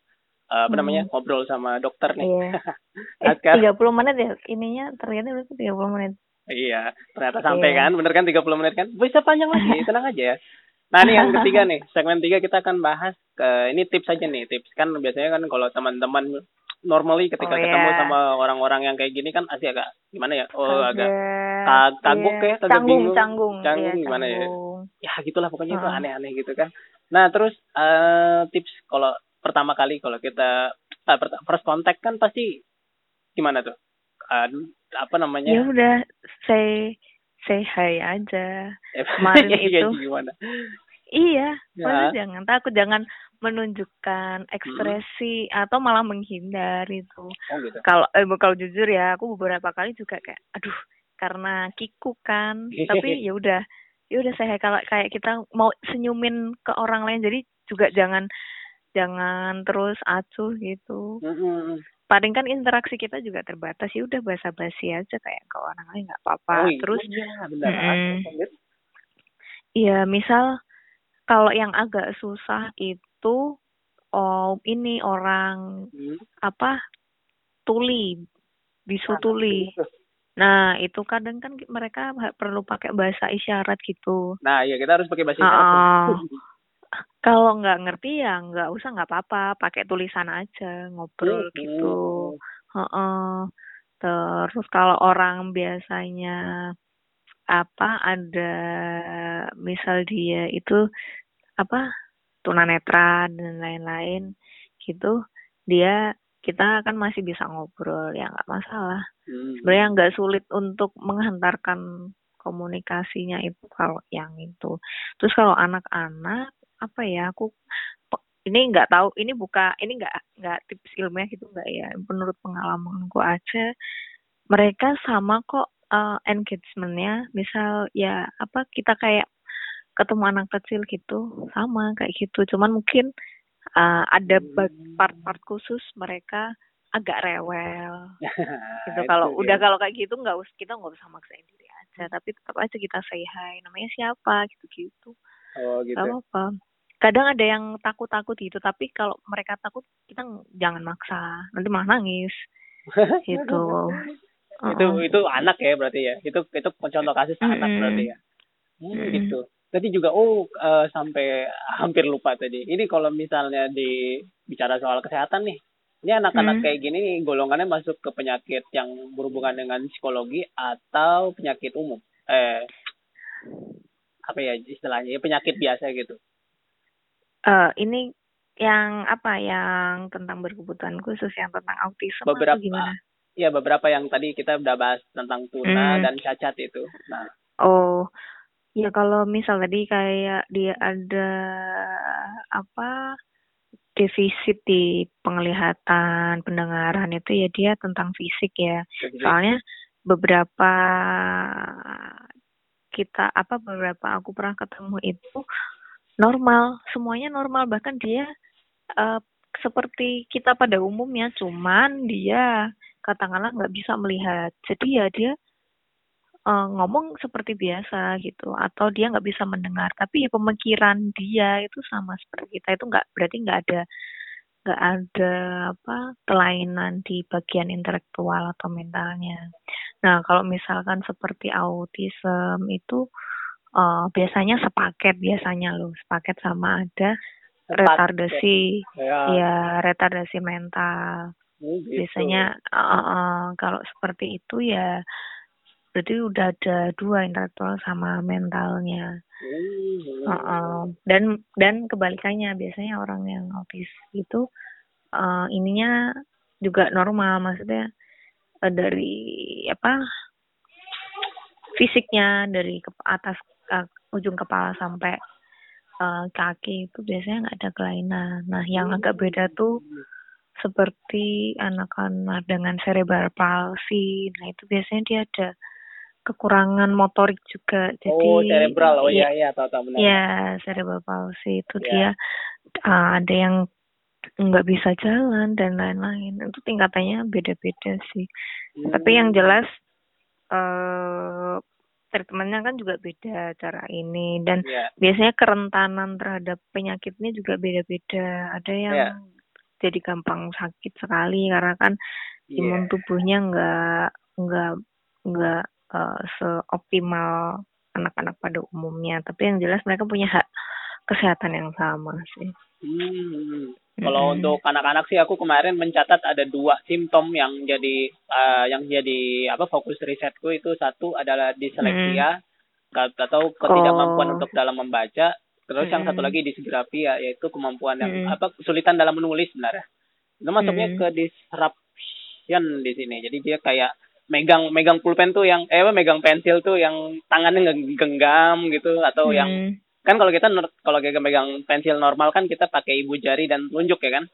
uh, 0.52 0.66
apa 0.68 0.74
hmm. 0.74 0.80
namanya 0.80 1.02
ngobrol 1.12 1.44
sama 1.46 1.78
dokter 1.84 2.16
nih. 2.16 2.28
Iya. 3.24 3.66
eh, 3.72 3.74
30 3.76 4.00
menit 4.00 4.16
ya 4.16 4.32
ininya 4.50 4.86
ternyata 4.96 5.34
udah 5.34 5.46
30 5.48 5.96
menit. 5.96 6.14
Iya, 6.48 6.96
ternyata 7.12 7.44
sampai 7.44 7.76
iya. 7.76 7.80
kan, 7.84 7.92
bener 8.00 8.14
kan 8.16 8.24
30 8.24 8.60
menit 8.60 8.74
kan? 8.80 8.88
Bisa 8.96 9.20
panjang 9.20 9.52
lagi, 9.52 9.84
tenang 9.88 10.08
aja 10.08 10.24
ya. 10.34 10.36
Nah 10.88 11.04
ini 11.04 11.20
yang 11.20 11.36
ketiga 11.36 11.68
nih, 11.68 11.84
segmen 11.92 12.24
tiga 12.24 12.40
kita 12.40 12.64
akan 12.64 12.80
bahas 12.80 13.12
ke 13.36 13.76
ini 13.76 13.84
tips 13.92 14.08
aja 14.08 14.24
nih, 14.24 14.48
tips 14.48 14.72
kan 14.72 14.88
biasanya 14.96 15.36
kan 15.36 15.44
kalau 15.52 15.68
teman-teman 15.76 16.48
normally 16.88 17.28
ketika 17.28 17.52
oh, 17.52 17.60
ketemu 17.60 17.90
yeah. 17.92 18.00
sama 18.00 18.20
orang-orang 18.40 18.88
yang 18.88 18.96
kayak 18.96 19.12
gini 19.12 19.36
kan 19.36 19.44
pasti 19.44 19.68
agak 19.68 19.92
gimana 20.16 20.40
ya? 20.40 20.46
Oh 20.56 20.80
agak 20.88 21.10
kagok 22.00 22.38
yeah. 22.40 22.48
ya, 22.48 22.56
agak 22.56 22.70
canggung, 22.72 22.88
bingung, 22.88 23.16
canggung, 23.20 23.56
canggung 23.60 23.96
yeah, 24.00 24.06
gimana 24.08 24.26
ya? 24.32 24.48
Ya 25.04 25.14
gitulah 25.28 25.52
pokoknya 25.52 25.76
uh. 25.76 25.80
itu 25.84 25.88
aneh-aneh 25.92 26.32
gitu 26.40 26.52
kan. 26.56 26.72
Nah, 27.14 27.32
terus 27.32 27.56
uh, 27.78 28.48
tips 28.52 28.72
kalau 28.90 29.16
pertama 29.40 29.78
kali 29.78 30.04
kalau 30.04 30.20
kita 30.20 30.76
uh, 31.08 31.18
first 31.48 31.64
contact 31.64 32.04
kan 32.04 32.20
pasti 32.20 32.60
gimana 33.32 33.64
tuh? 33.64 33.76
Uh, 34.28 34.68
apa 34.98 35.16
namanya? 35.16 35.52
Ya 35.52 35.62
udah 35.64 35.96
say 36.44 36.98
say 37.48 37.64
hi 37.64 38.04
aja. 38.04 38.76
Kemarin 39.16 39.48
iya, 39.56 39.88
itu. 39.88 39.90
gimana? 40.04 40.32
Iya, 41.08 41.56
ya. 41.80 42.12
jangan 42.12 42.44
takut, 42.44 42.76
jangan 42.76 43.08
menunjukkan 43.40 44.50
ekspresi 44.50 45.48
hmm. 45.48 45.56
atau 45.56 45.78
malah 45.80 46.04
menghindar 46.04 46.84
itu. 46.90 47.30
Oh, 47.30 47.58
gitu. 47.64 47.80
Kalau 47.86 48.10
eh, 48.12 48.26
kalau 48.36 48.56
jujur 48.58 48.88
ya, 48.90 49.16
aku 49.16 49.38
beberapa 49.38 49.72
kali 49.72 49.96
juga 49.96 50.20
kayak, 50.20 50.42
aduh, 50.58 50.78
karena 51.16 51.70
kiku 51.78 52.18
kan. 52.26 52.68
Tapi 52.90 53.24
ya 53.24 53.32
udah, 53.38 53.62
ya 54.08 54.24
udah 54.24 54.34
saya 54.40 54.56
kalau 54.60 54.80
kayak 54.88 55.12
kita 55.12 55.44
mau 55.52 55.72
senyumin 55.92 56.56
ke 56.64 56.72
orang 56.80 57.04
lain 57.04 57.24
jadi 57.24 57.40
juga 57.68 57.92
jangan 57.92 58.32
jangan 58.96 59.62
terus 59.68 60.00
acuh 60.08 60.56
gitu. 60.58 61.22
Mm-hmm. 61.22 61.84
paling 62.08 62.32
kan 62.32 62.48
interaksi 62.48 62.96
kita 62.96 63.20
juga 63.20 63.44
terbatas. 63.44 63.92
Ya 63.92 64.08
udah 64.08 64.24
basa 64.24 64.56
basi 64.56 64.96
aja 64.96 65.18
kayak 65.20 65.44
ke 65.44 65.58
orang 65.60 65.88
lain 65.92 66.04
nggak 66.08 66.22
apa-apa. 66.24 66.56
Oh, 66.56 66.70
iya, 66.72 66.80
terus 66.80 67.02
iya 69.76 70.00
mm, 70.08 70.10
misal 70.10 70.64
kalau 71.28 71.52
yang 71.52 71.76
agak 71.76 72.16
susah 72.24 72.72
itu 72.80 73.60
oh 74.16 74.52
ini 74.64 75.04
orang 75.04 75.92
hmm. 75.92 76.18
apa 76.40 76.80
tuli 77.68 78.24
bisu 78.88 79.20
tuli 79.20 79.68
Nah, 80.38 80.78
itu 80.78 81.02
kadang 81.02 81.42
kan 81.42 81.58
mereka 81.66 82.14
perlu 82.38 82.62
pakai 82.62 82.94
bahasa 82.94 83.34
isyarat 83.34 83.82
gitu. 83.82 84.38
Nah, 84.46 84.62
iya 84.62 84.78
kita 84.78 85.02
harus 85.02 85.10
pakai 85.10 85.26
bahasa 85.26 85.42
isyarat. 85.42 85.66
Uh, 85.66 86.10
kalau 87.26 87.58
nggak 87.58 87.82
ngerti 87.84 88.22
ya 88.22 88.38
nggak 88.46 88.70
usah 88.70 88.94
nggak 88.94 89.10
apa-apa, 89.10 89.58
pakai 89.58 89.90
tulisan 89.90 90.30
aja, 90.30 90.94
ngobrol 90.94 91.50
hmm. 91.50 91.58
gitu. 91.58 91.98
Uh, 92.72 92.82
uh. 92.94 93.38
Terus 93.98 94.68
kalau 94.70 94.94
orang 95.02 95.58
biasanya 95.58 96.70
apa 97.50 97.90
ada 98.06 98.54
misal 99.58 100.06
dia 100.06 100.46
itu 100.54 100.86
apa 101.58 101.90
tunanetra 102.46 103.26
dan 103.34 103.58
lain-lain 103.58 104.38
gitu, 104.86 105.26
dia 105.66 106.14
kita 106.48 106.80
kan 106.88 106.96
masih 106.96 107.20
bisa 107.28 107.44
ngobrol 107.44 108.16
ya 108.16 108.32
nggak 108.32 108.48
masalah. 108.48 109.04
Hmm. 109.28 109.60
sebenarnya 109.60 109.86
nggak 109.92 110.14
sulit 110.16 110.46
untuk 110.56 110.96
menghantarkan 110.96 112.12
komunikasinya 112.40 113.44
itu 113.44 113.68
kalau 113.76 114.00
yang 114.08 114.32
itu. 114.40 114.80
Terus 115.20 115.34
kalau 115.36 115.52
anak-anak 115.52 116.56
apa 116.80 117.02
ya 117.04 117.36
aku 117.36 117.52
ini 118.48 118.72
nggak 118.72 118.88
tahu 118.88 119.12
ini 119.20 119.36
buka 119.36 119.76
ini 119.84 120.00
nggak 120.00 120.16
nggak 120.40 120.60
tips 120.72 120.96
ilmiah 120.96 121.28
gitu 121.28 121.44
nggak 121.52 121.68
ya? 121.68 121.92
Menurut 122.08 122.40
pengalamanku 122.40 123.20
aja 123.20 123.76
mereka 124.48 124.96
sama 125.04 125.44
kok 125.44 125.68
uh, 125.92 126.16
engagementnya. 126.24 127.28
Misal 127.36 127.92
ya 127.92 128.32
apa 128.40 128.64
kita 128.72 128.96
kayak 128.96 129.28
ketemu 130.00 130.24
anak 130.32 130.48
kecil 130.56 130.88
gitu 130.88 131.52
sama 131.52 131.92
kayak 132.00 132.16
gitu. 132.16 132.48
Cuman 132.56 132.80
mungkin 132.80 133.12
uh, 133.76 134.04
ada 134.08 134.38
hmm. 134.40 134.96
part-part 134.96 135.42
khusus 135.44 135.82
mereka 135.98 136.54
agak 136.96 137.20
rewel 137.24 138.16
gitu 138.88 139.02
kalau 139.06 139.34
ya. 139.34 139.36
udah 139.44 139.58
kalau 139.60 139.78
kayak 139.78 139.96
gitu 139.96 140.16
nggak 140.16 140.38
usah 140.40 140.56
kita 140.56 140.72
nggak 140.74 140.96
usah 140.96 141.10
maksain 141.12 141.44
diri 141.52 141.68
aja 141.68 142.08
tapi 142.08 142.32
tetap 142.32 142.56
aja 142.56 142.78
kita 142.80 143.00
say 143.12 143.24
hi 143.28 143.60
namanya 143.62 143.90
siapa 143.92 144.48
gitu 144.48 144.66
gitu 144.72 145.10
oh, 145.60 145.84
gitu. 145.84 146.00
Gak 146.00 146.08
apa 146.08 146.44
kadang 146.98 147.30
ada 147.30 147.46
yang 147.46 147.64
takut-takut 147.84 148.34
gitu 148.40 148.58
tapi 148.58 148.90
kalau 148.90 149.14
mereka 149.30 149.54
takut 149.62 149.86
kita 150.10 150.26
jangan 150.58 150.82
maksa 150.82 151.46
nanti 151.54 151.70
malah 151.70 152.00
nangis 152.00 152.34
gitu 153.30 153.62
itu 154.58 154.86
uh 154.88 154.98
-uh. 154.98 155.06
itu 155.06 155.20
anak 155.28 155.60
ya 155.62 155.78
berarti 155.78 156.02
ya 156.02 156.16
itu 156.26 156.40
itu 156.50 156.70
contoh 156.74 157.14
kasus 157.14 157.38
mm 157.38 157.46
-hmm. 157.46 157.56
anak 157.62 157.70
berarti 157.78 158.04
ya 158.10 158.18
hmm, 158.82 158.90
mm 158.90 158.98
-hmm. 158.98 159.14
gitu 159.14 159.40
tadi 159.68 159.88
juga 159.92 160.12
oh 160.16 160.48
uh, 160.48 160.86
sampai 160.92 161.48
hampir 161.80 162.08
lupa 162.08 162.36
tadi. 162.40 162.64
Ini 162.68 162.88
kalau 162.88 163.12
misalnya 163.12 163.68
di 163.72 164.22
bicara 164.48 164.80
soal 164.80 165.04
kesehatan 165.04 165.44
nih, 165.48 165.60
ini 166.06 166.12
anak-anak 166.14 166.62
hmm. 166.62 166.64
kayak 166.64 166.80
gini 166.80 167.02
golongannya 167.26 167.66
masuk 167.66 167.98
ke 167.98 168.10
penyakit 168.14 168.64
yang 168.72 168.90
berhubungan 169.18 169.58
dengan 169.58 169.82
psikologi 169.90 170.46
atau 170.54 171.34
penyakit 171.34 171.74
umum 171.74 171.98
eh 172.28 172.68
apa 174.28 174.40
ya 174.44 174.60
istilahnya 174.60 175.16
ya 175.16 175.20
penyakit 175.24 175.56
biasa 175.56 175.96
gitu 175.96 176.20
uh, 177.48 177.72
ini 177.80 178.12
yang 178.58 179.06
apa 179.06 179.38
yang 179.40 180.10
tentang 180.10 180.42
berkebutuhan 180.42 181.00
khusus 181.02 181.32
yang 181.38 181.54
tentang 181.54 181.78
autisme 181.86 182.26
beberapa 182.26 182.58
gimana? 182.58 182.98
Ya 183.38 183.54
beberapa 183.54 183.86
yang 183.86 184.10
tadi 184.10 184.34
kita 184.34 184.58
udah 184.58 184.76
bahas 184.82 185.02
tentang 185.14 185.46
tuna 185.54 186.02
hmm. 186.02 186.02
dan 186.02 186.14
cacat 186.18 186.58
itu. 186.58 186.82
Nah. 187.14 187.30
Oh, 187.62 188.10
ya 188.78 188.94
kalau 188.94 189.26
misal 189.26 189.58
tadi 189.58 189.90
kayak 189.90 190.46
dia 190.54 190.78
ada 190.78 191.32
apa 192.54 193.18
defisit 193.98 194.62
di 194.70 195.10
penglihatan, 195.26 196.46
pendengaran 196.46 197.10
itu 197.18 197.32
ya 197.34 197.50
dia 197.50 197.72
tentang 197.82 198.14
fisik 198.14 198.54
ya. 198.54 198.86
Soalnya 199.18 199.58
beberapa 200.06 200.74
kita 202.94 203.34
apa 203.34 203.58
beberapa 203.58 204.22
aku 204.22 204.30
pernah 204.38 204.54
ketemu 204.54 204.98
itu 205.02 205.38
normal, 206.22 206.78
semuanya 206.94 207.34
normal. 207.34 207.66
Bahkan 207.66 207.98
dia 207.98 208.30
uh, 208.94 209.18
seperti 209.58 210.30
kita 210.30 210.54
pada 210.54 210.78
umumnya, 210.78 211.34
cuman 211.34 212.06
dia 212.06 212.70
katakanlah 213.02 213.50
nggak 213.58 213.74
bisa 213.74 213.98
melihat, 213.98 214.52
jadi 214.68 214.88
ya 215.02 215.06
dia 215.10 215.32
uh, 216.48 216.68
ngomong 216.72 217.20
seperti 217.20 217.60
biasa 217.60 218.24
gitu, 218.24 218.56
atau 218.56 218.88
dia 218.96 219.12
nggak 219.12 219.28
bisa 219.28 219.44
mendengar, 219.44 219.92
tapi 220.00 220.24
ya 220.24 220.30
pemikiran 220.32 221.12
dia 221.20 221.68
itu 221.68 221.80
sama 221.92 222.16
seperti 222.16 222.58
kita 222.64 222.80
itu 222.80 222.84
nggak 222.88 223.06
berarti 223.12 223.38
nggak 223.44 223.60
ada 223.68 223.82
nggak 224.68 224.82
ada 224.84 225.34
apa 225.72 225.98
kelainan 226.28 227.00
di 227.08 227.24
bagian 227.32 227.72
intelektual 227.72 228.52
atau 228.52 228.68
mentalnya. 228.68 229.52
Nah 230.04 230.20
kalau 230.28 230.44
misalkan 230.44 231.00
seperti 231.08 231.48
autism 231.52 232.68
itu 232.68 233.08
uh, 233.76 234.12
biasanya 234.12 234.60
sepaket 234.60 235.16
biasanya 235.24 235.72
loh 235.76 235.96
sepaket 236.04 236.36
sama 236.44 236.84
ada 236.84 237.16
retardasi 237.68 238.84
ya, 238.96 239.20
ya 239.36 239.56
retardasi 239.84 240.40
mental 240.40 241.36
oh, 241.64 241.80
gitu. 241.84 242.04
biasanya 242.04 242.56
uh, 242.72 242.96
uh, 243.00 243.44
kalau 243.60 243.80
seperti 243.96 244.40
itu 244.40 244.72
ya 244.72 245.04
berarti 245.98 246.14
udah 246.22 246.54
ada 246.54 246.94
dua 246.94 247.26
intelektual 247.26 247.74
sama 247.82 248.22
mentalnya. 248.22 249.18
Uh, 250.30 250.30
uh, 250.30 250.82
dan 251.10 251.42
dan 251.58 251.90
kebalikannya 251.90 252.54
biasanya 252.54 253.02
orang 253.02 253.26
yang 253.26 253.50
autis 253.58 253.90
itu 254.14 254.46
uh, 255.10 255.50
ininya 255.50 256.14
juga 256.62 256.94
normal. 256.94 257.42
Maksudnya 257.42 257.90
uh, 258.62 258.70
dari 258.70 259.66
apa 259.74 260.06
fisiknya 261.82 262.46
dari 262.46 262.78
ke 262.78 262.94
atas 263.02 263.42
uh, 263.74 263.90
ujung 264.14 264.38
kepala 264.38 264.78
sampai 264.78 265.18
uh, 265.98 266.30
kaki 266.30 266.94
itu 266.94 267.00
biasanya 267.02 267.50
nggak 267.50 267.58
ada 267.58 267.70
kelainan. 267.74 268.46
Nah, 268.46 268.62
yang 268.70 268.94
agak 268.94 269.18
beda 269.18 269.50
tuh 269.58 269.82
seperti 270.62 271.58
anak-anak 271.58 272.46
dengan 272.46 272.78
cerebral 272.86 273.34
palsy. 273.34 274.30
Nah, 274.38 274.54
itu 274.54 274.62
biasanya 274.70 275.02
dia 275.10 275.22
ada 275.26 275.50
kekurangan 276.28 276.92
motorik 276.92 277.40
juga. 277.48 277.96
Jadi 278.04 278.12
Oh, 278.28 278.44
cerebral. 278.44 279.00
Oh 279.00 279.08
iya 279.08 279.32
iya, 279.32 279.50
tahu 279.56 279.72
tahu 279.72 279.88
benar. 279.88 279.98
Iya, 280.04 280.26
cerebral 280.68 281.00
palsy 281.08 281.64
itu 281.64 281.78
yeah. 281.80 281.88
dia 281.88 282.10
uh, 282.84 283.08
ada 283.24 283.34
yang 283.34 283.56
nggak 284.36 284.68
bisa 284.68 284.92
jalan 285.00 285.56
dan 285.56 285.80
lain-lain. 285.80 286.36
Itu 286.52 286.60
tingkatannya 286.68 287.24
beda-beda 287.32 287.96
sih. 288.12 288.28
Hmm. 288.76 288.92
Tapi 288.92 289.10
yang 289.16 289.32
jelas 289.32 289.66
uh, 290.52 291.64
treatmentnya 292.12 292.60
kan 292.64 292.76
juga 292.80 292.96
beda 293.00 293.56
cara 293.60 293.84
ini 293.92 294.40
dan 294.44 294.64
yeah. 294.64 294.88
biasanya 294.96 295.34
kerentanan 295.36 296.16
terhadap 296.16 296.58
penyakitnya 296.72 297.36
juga 297.36 297.60
beda-beda 297.60 298.56
ada 298.56 298.74
yang 298.74 298.96
yeah. 298.96 299.14
jadi 299.84 300.00
gampang 300.00 300.50
sakit 300.56 300.96
sekali 300.96 301.52
karena 301.52 301.76
kan 301.76 301.94
yeah. 302.48 302.64
imun 302.64 302.88
tubuhnya 302.88 303.38
nggak 303.52 304.10
nggak 304.40 304.74
nggak 305.28 305.64
uh, 305.94 306.20
seoptimal 306.40 307.64
anak-anak 307.98 308.36
pada 308.38 308.60
umumnya 308.70 309.22
tapi 309.26 309.50
yang 309.50 309.58
jelas 309.58 309.82
mereka 309.84 310.06
punya 310.06 310.30
hak 310.30 310.48
kesehatan 311.08 311.56
yang 311.56 311.70
sama 311.74 312.20
sih. 312.36 312.52
Hmm. 312.78 313.74
Kalau 313.98 314.30
hmm. 314.30 314.34
untuk 314.38 314.60
anak-anak 314.62 315.10
sih 315.10 315.18
aku 315.18 315.42
kemarin 315.42 315.74
mencatat 315.74 316.22
ada 316.22 316.46
dua 316.46 316.78
simptom 316.86 317.34
yang 317.34 317.66
jadi 317.66 318.14
uh, 318.30 318.66
yang 318.70 318.86
jadi 318.86 319.50
apa 319.50 319.66
fokus 319.66 319.98
risetku 320.06 320.54
itu 320.54 320.78
satu 320.78 321.18
adalah 321.18 321.58
disleksia 321.58 322.38
hmm. 322.38 323.18
atau 323.18 323.50
ketidakmampuan 323.58 324.30
oh. 324.30 324.34
untuk 324.38 324.54
dalam 324.54 324.78
membaca. 324.78 325.34
Terus 325.66 325.90
hmm. 325.90 325.94
yang 325.98 326.04
satu 326.06 326.22
hmm. 326.22 326.28
lagi 326.30 326.40
disgrafia 326.46 327.18
yaitu 327.18 327.50
kemampuan 327.50 327.98
yang 327.98 328.14
hmm. 328.14 328.36
apa 328.38 328.54
kesulitan 328.54 329.02
dalam 329.02 329.18
menulis 329.18 329.50
sebenarnya. 329.50 329.86
Itu 330.38 330.52
masuknya 330.54 330.88
hmm. 330.94 330.98
ke 331.02 331.08
disruption 331.18 332.64
di 332.86 332.92
sini. 332.94 333.26
Jadi 333.26 333.38
dia 333.42 333.58
kayak 333.58 333.98
megang 334.28 334.70
megang 334.76 335.00
pulpen 335.00 335.32
tuh 335.32 335.48
yang 335.48 335.64
eh 335.72 335.84
megang 335.96 336.20
pensil 336.20 336.60
tuh 336.60 336.76
yang 336.76 337.16
tangannya 337.32 337.72
genggam 337.96 338.68
gitu 338.72 339.00
atau 339.00 339.32
hmm. 339.32 339.38
yang 339.38 339.52
kan 340.04 340.16
kalau 340.16 340.32
kita 340.32 340.48
kalau 340.84 341.00
kita 341.04 341.20
megang 341.20 341.64
pensil 341.68 342.00
normal 342.00 342.32
kan 342.32 342.48
kita 342.48 342.68
pakai 342.68 343.04
ibu 343.04 343.20
jari 343.20 343.48
dan 343.48 343.68
telunjuk 343.72 344.00
ya 344.04 344.12
kan 344.20 344.26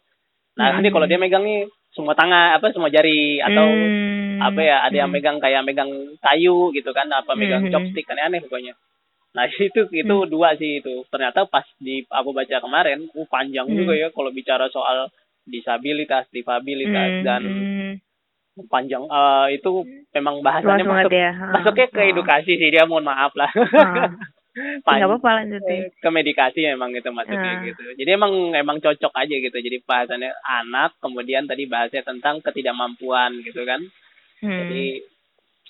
nah 0.54 0.70
hmm. 0.70 0.74
nanti 0.82 0.90
kalau 0.94 1.06
dia 1.10 1.18
megang 1.22 1.46
nih 1.46 1.70
semua 1.94 2.18
tangan 2.18 2.58
apa 2.58 2.74
semua 2.74 2.90
jari 2.90 3.38
atau 3.38 3.66
hmm. 3.70 4.42
apa 4.42 4.62
ya 4.66 4.78
ada 4.86 4.98
yang 5.06 5.10
hmm. 5.14 5.18
megang 5.18 5.38
kayak 5.38 5.62
megang 5.62 5.90
kayu 6.22 6.74
gitu 6.74 6.90
kan 6.90 7.06
apa 7.14 7.38
megang 7.38 7.70
hmm. 7.70 7.74
chopstick 7.74 8.06
kan 8.10 8.18
aneh 8.18 8.42
pokoknya 8.42 8.74
nah 9.34 9.46
itu 9.70 9.90
itu 9.94 10.16
hmm. 10.18 10.30
dua 10.30 10.58
sih 10.58 10.82
itu 10.82 11.06
ternyata 11.10 11.46
pas 11.46 11.66
di 11.78 12.02
aku 12.10 12.34
baca 12.34 12.58
kemarin 12.62 13.10
uh 13.14 13.28
panjang 13.30 13.70
hmm. 13.70 13.78
juga 13.78 13.94
ya 13.94 14.08
kalau 14.10 14.34
bicara 14.34 14.70
soal 14.74 15.10
disabilitas 15.46 16.26
difabilitas 16.34 17.22
hmm. 17.22 17.24
dan 17.26 17.42
hmm. 17.46 17.94
Panjang 18.70 19.04
uh, 19.10 19.50
itu 19.50 19.82
memang 20.14 20.46
bahasanya 20.46 20.86
masuk 20.86 21.12
ya. 21.14 21.32
masuknya 21.50 21.88
ke 21.90 22.02
edukasi 22.14 22.54
sih 22.56 22.70
dia 22.70 22.86
mohon 22.86 23.06
maaf 23.06 23.34
lah 23.34 23.50
Nggak 24.54 25.10
apa-apa 25.10 25.30
lanjutin. 25.42 25.90
Ke 25.98 26.10
medikasi 26.14 26.62
emang 26.70 26.94
itu 26.94 27.10
maksudnya 27.10 27.58
nah. 27.58 27.66
gitu. 27.66 27.82
Jadi 27.98 28.10
emang 28.14 28.54
emang 28.54 28.78
cocok 28.78 29.10
aja 29.10 29.36
gitu. 29.42 29.58
Jadi 29.58 29.82
bahasannya 29.82 30.30
anak, 30.46 30.94
kemudian 31.02 31.50
tadi 31.50 31.66
bahasnya 31.66 32.06
tentang 32.06 32.38
ketidakmampuan 32.46 33.42
gitu 33.42 33.66
kan. 33.66 33.82
Hmm. 34.46 34.60
Jadi 34.62 35.02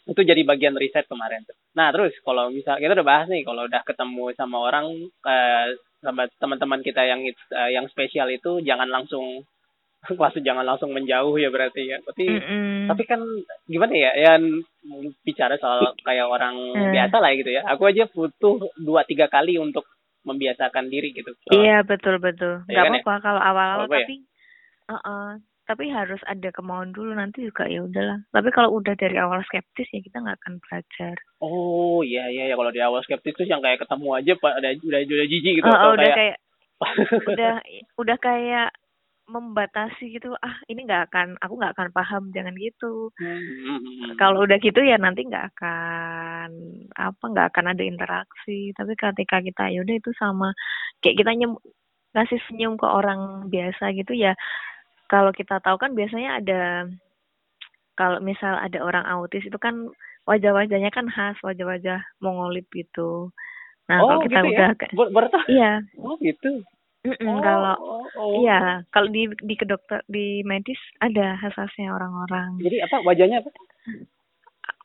itu 0.04 0.22
jadi 0.28 0.42
bagian 0.44 0.76
riset 0.76 1.08
kemarin 1.08 1.48
tuh. 1.48 1.56
Nah 1.80 1.96
terus 1.96 2.12
kalau 2.28 2.52
misal 2.52 2.76
kita 2.76 2.92
udah 2.92 3.08
bahas 3.08 3.32
nih, 3.32 3.48
kalau 3.48 3.64
udah 3.64 3.82
ketemu 3.88 4.36
sama 4.36 4.58
orang 4.60 4.86
eh, 5.32 5.80
sama 6.04 6.28
teman-teman 6.36 6.84
kita 6.84 7.08
yang 7.08 7.24
uh, 7.56 7.72
yang 7.72 7.88
spesial 7.88 8.28
itu 8.28 8.60
jangan 8.68 8.92
langsung 8.92 9.48
kelas 10.20 10.36
jangan 10.44 10.68
langsung 10.68 10.92
menjauh 10.92 11.36
ya 11.40 11.50
berarti 11.50 11.88
ya. 11.88 11.98
Tapi 12.04 12.24
mm 12.28 12.42
-hmm. 12.44 12.80
tapi 12.92 13.04
kan 13.08 13.22
gimana 13.66 13.94
ya? 13.96 14.12
Ya 14.16 14.34
bicara 15.24 15.56
soal 15.58 15.96
kayak 16.04 16.28
orang 16.28 16.56
mm. 16.76 16.92
biasa 16.92 17.16
lah 17.18 17.32
gitu 17.36 17.52
ya. 17.52 17.62
Aku 17.72 17.88
aja 17.88 18.08
butuh 18.12 18.60
dua 18.80 19.08
tiga 19.08 19.32
kali 19.32 19.56
untuk 19.58 19.88
membiasakan 20.24 20.88
diri 20.88 21.12
gitu. 21.12 21.36
iya 21.52 21.84
betul 21.84 22.16
betul. 22.24 22.64
Ya, 22.72 22.80
Gak 22.80 22.84
kan 22.88 22.96
ya? 22.96 23.02
apa-apa 23.04 23.12
ya? 23.12 23.24
kalau 23.28 23.42
awal-awal 23.44 23.88
tapi 23.92 24.16
ya? 24.16 24.24
uh 24.88 24.96
-uh, 24.96 25.28
tapi 25.64 25.88
harus 25.92 26.20
ada 26.28 26.52
kemauan 26.52 26.92
dulu 26.92 27.16
nanti 27.16 27.48
juga 27.48 27.68
ya 27.68 27.84
udahlah. 27.84 28.20
Tapi 28.32 28.50
kalau 28.52 28.76
udah 28.76 28.96
dari 29.00 29.16
awal 29.16 29.40
skeptis 29.48 29.88
ya 29.92 30.04
kita 30.04 30.20
nggak 30.20 30.40
akan 30.44 30.54
belajar. 30.60 31.16
Oh 31.40 32.04
iya 32.04 32.28
iya 32.28 32.52
ya 32.52 32.56
kalau 32.60 32.72
di 32.72 32.84
awal 32.84 33.00
skeptis 33.04 33.36
tuh 33.36 33.48
yang 33.48 33.64
kayak 33.64 33.80
ketemu 33.80 34.08
aja 34.16 34.34
pak 34.40 34.54
udah 34.60 34.72
udah 34.80 35.00
udah 35.08 35.28
jijik 35.28 35.54
gitu. 35.60 35.68
Oh, 35.68 35.76
oh 35.76 35.92
udah 35.96 36.08
kayak, 36.12 36.18
kayak 36.20 36.38
udah 37.32 37.54
udah 37.96 38.18
kayak 38.20 38.70
membatasi 39.24 40.20
gitu 40.20 40.36
ah 40.44 40.56
ini 40.68 40.84
nggak 40.84 41.08
akan 41.08 41.40
aku 41.40 41.54
nggak 41.56 41.74
akan 41.80 41.90
paham 41.96 42.24
jangan 42.36 42.52
gitu 42.60 43.08
hmm. 43.16 44.20
kalau 44.20 44.44
udah 44.44 44.60
gitu 44.60 44.84
ya 44.84 45.00
nanti 45.00 45.24
nggak 45.24 45.56
akan 45.56 46.50
apa 47.00 47.24
nggak 47.24 47.48
akan 47.56 47.66
ada 47.72 47.84
interaksi 47.88 48.76
tapi 48.76 49.00
ketika 49.00 49.40
kita 49.40 49.64
yaudah 49.72 49.96
itu 49.96 50.12
sama 50.20 50.52
kayak 51.00 51.24
kita 51.24 51.32
nyem 51.40 51.56
ngasih 52.14 52.40
senyum 52.52 52.76
ke 52.76 52.84
orang 52.84 53.48
biasa 53.48 53.96
gitu 53.96 54.12
ya 54.12 54.36
kalau 55.08 55.32
kita 55.32 55.64
tahu 55.64 55.80
kan 55.80 55.96
biasanya 55.96 56.44
ada 56.44 56.62
kalau 57.96 58.20
misal 58.20 58.60
ada 58.60 58.84
orang 58.84 59.08
autis 59.08 59.46
itu 59.48 59.56
kan 59.56 59.88
wajah-wajahnya 60.28 60.92
kan 60.92 61.08
khas 61.08 61.40
wajah-wajah 61.42 62.04
mongolid 62.20 62.68
gitu 62.76 63.32
nah 63.88 64.00
oh, 64.00 64.08
kalau 64.08 64.22
kita 64.24 64.40
gitu 64.40 64.52
ya? 64.52 64.52
udah 64.52 64.70
ya? 64.76 65.08
Ber 65.16 65.26
iya 65.48 65.74
oh 66.00 66.16
gitu 66.20 66.64
Mm 67.04 67.16
-mm, 67.20 67.28
oh, 67.28 67.40
kalau 67.44 67.76
oh, 67.84 68.06
oh. 68.16 68.32
iya 68.40 68.80
kalau 68.96 69.12
di 69.12 69.28
di 69.44 69.56
kedokter 69.60 70.00
di 70.08 70.40
medis 70.48 70.80
ada 71.04 71.36
khasnya 71.36 71.92
orang-orang. 71.92 72.56
Jadi 72.64 72.80
apa 72.80 73.04
wajahnya 73.04 73.44
apa? 73.44 73.52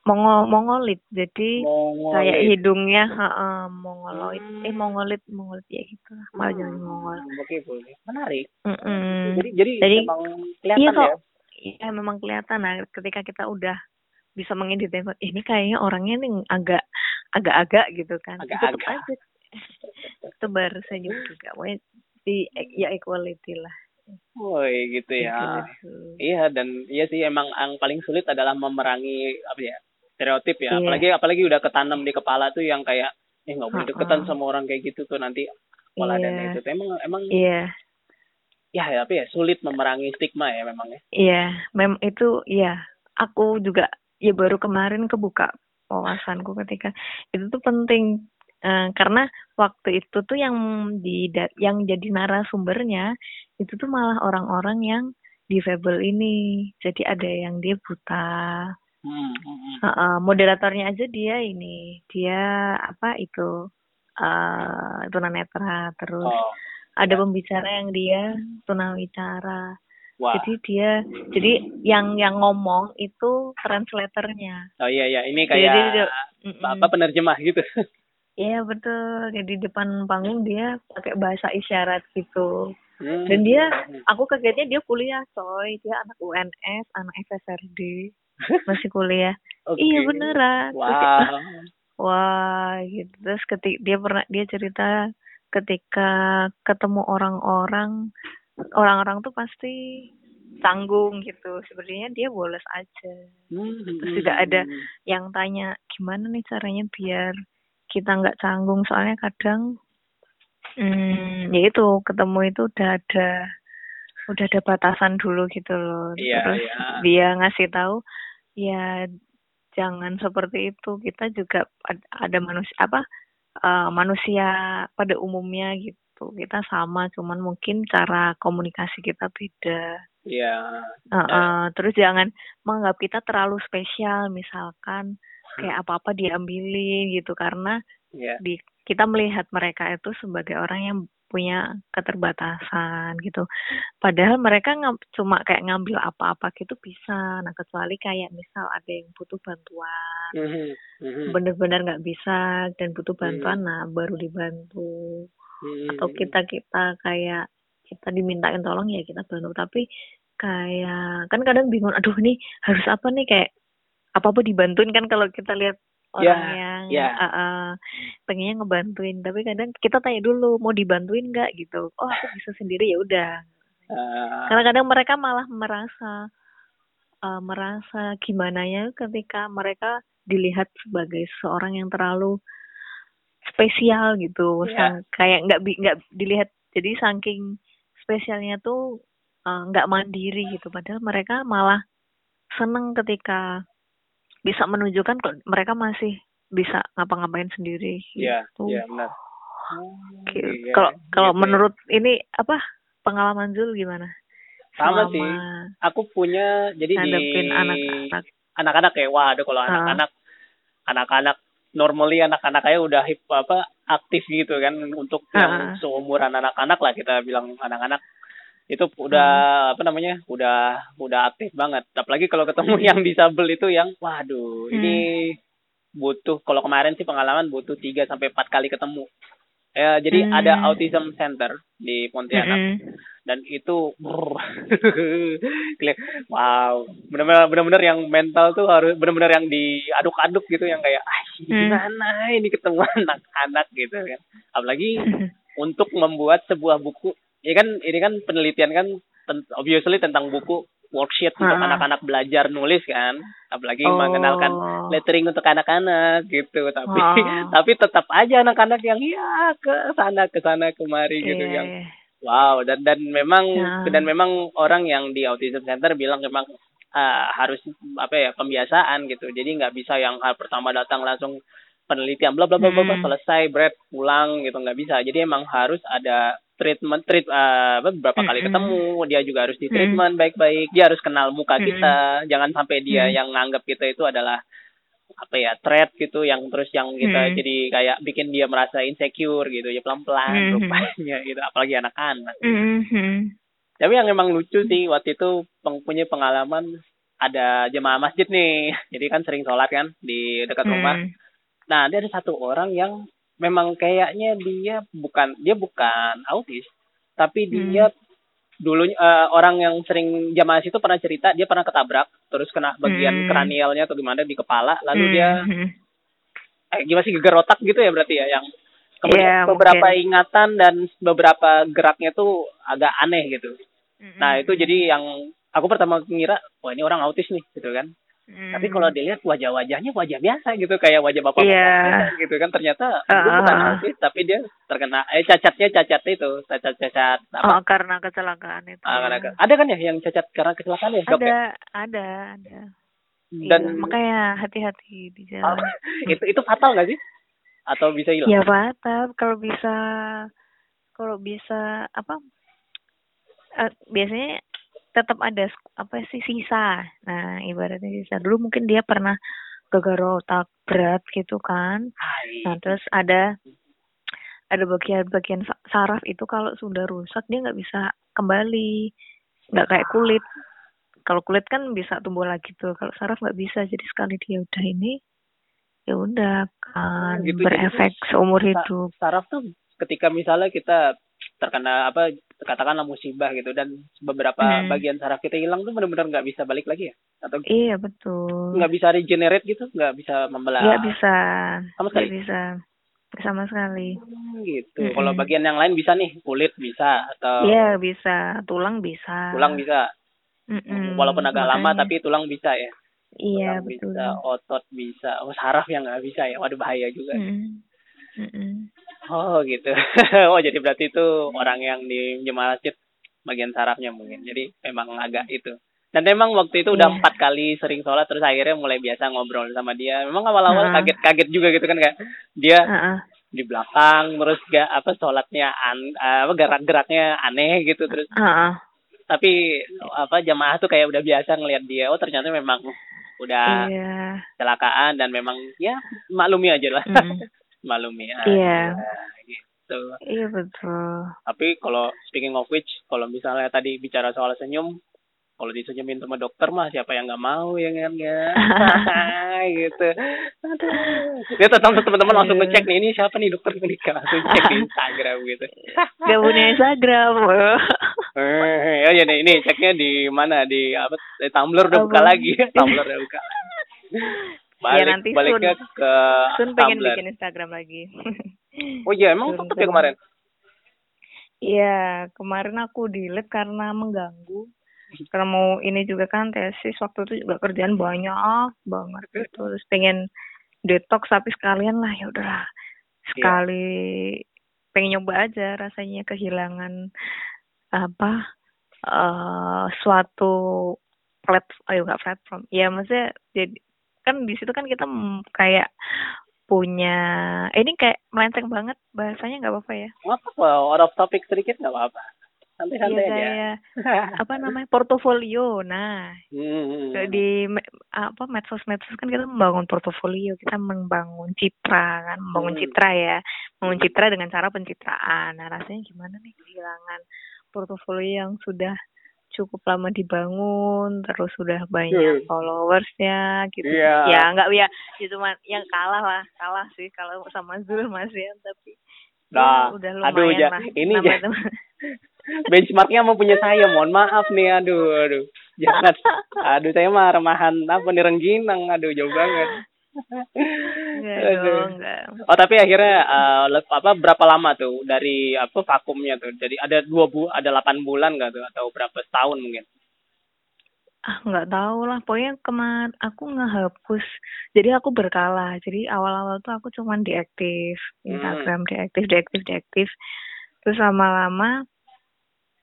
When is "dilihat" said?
180.28-180.68, 186.12-186.48, 328.92-329.24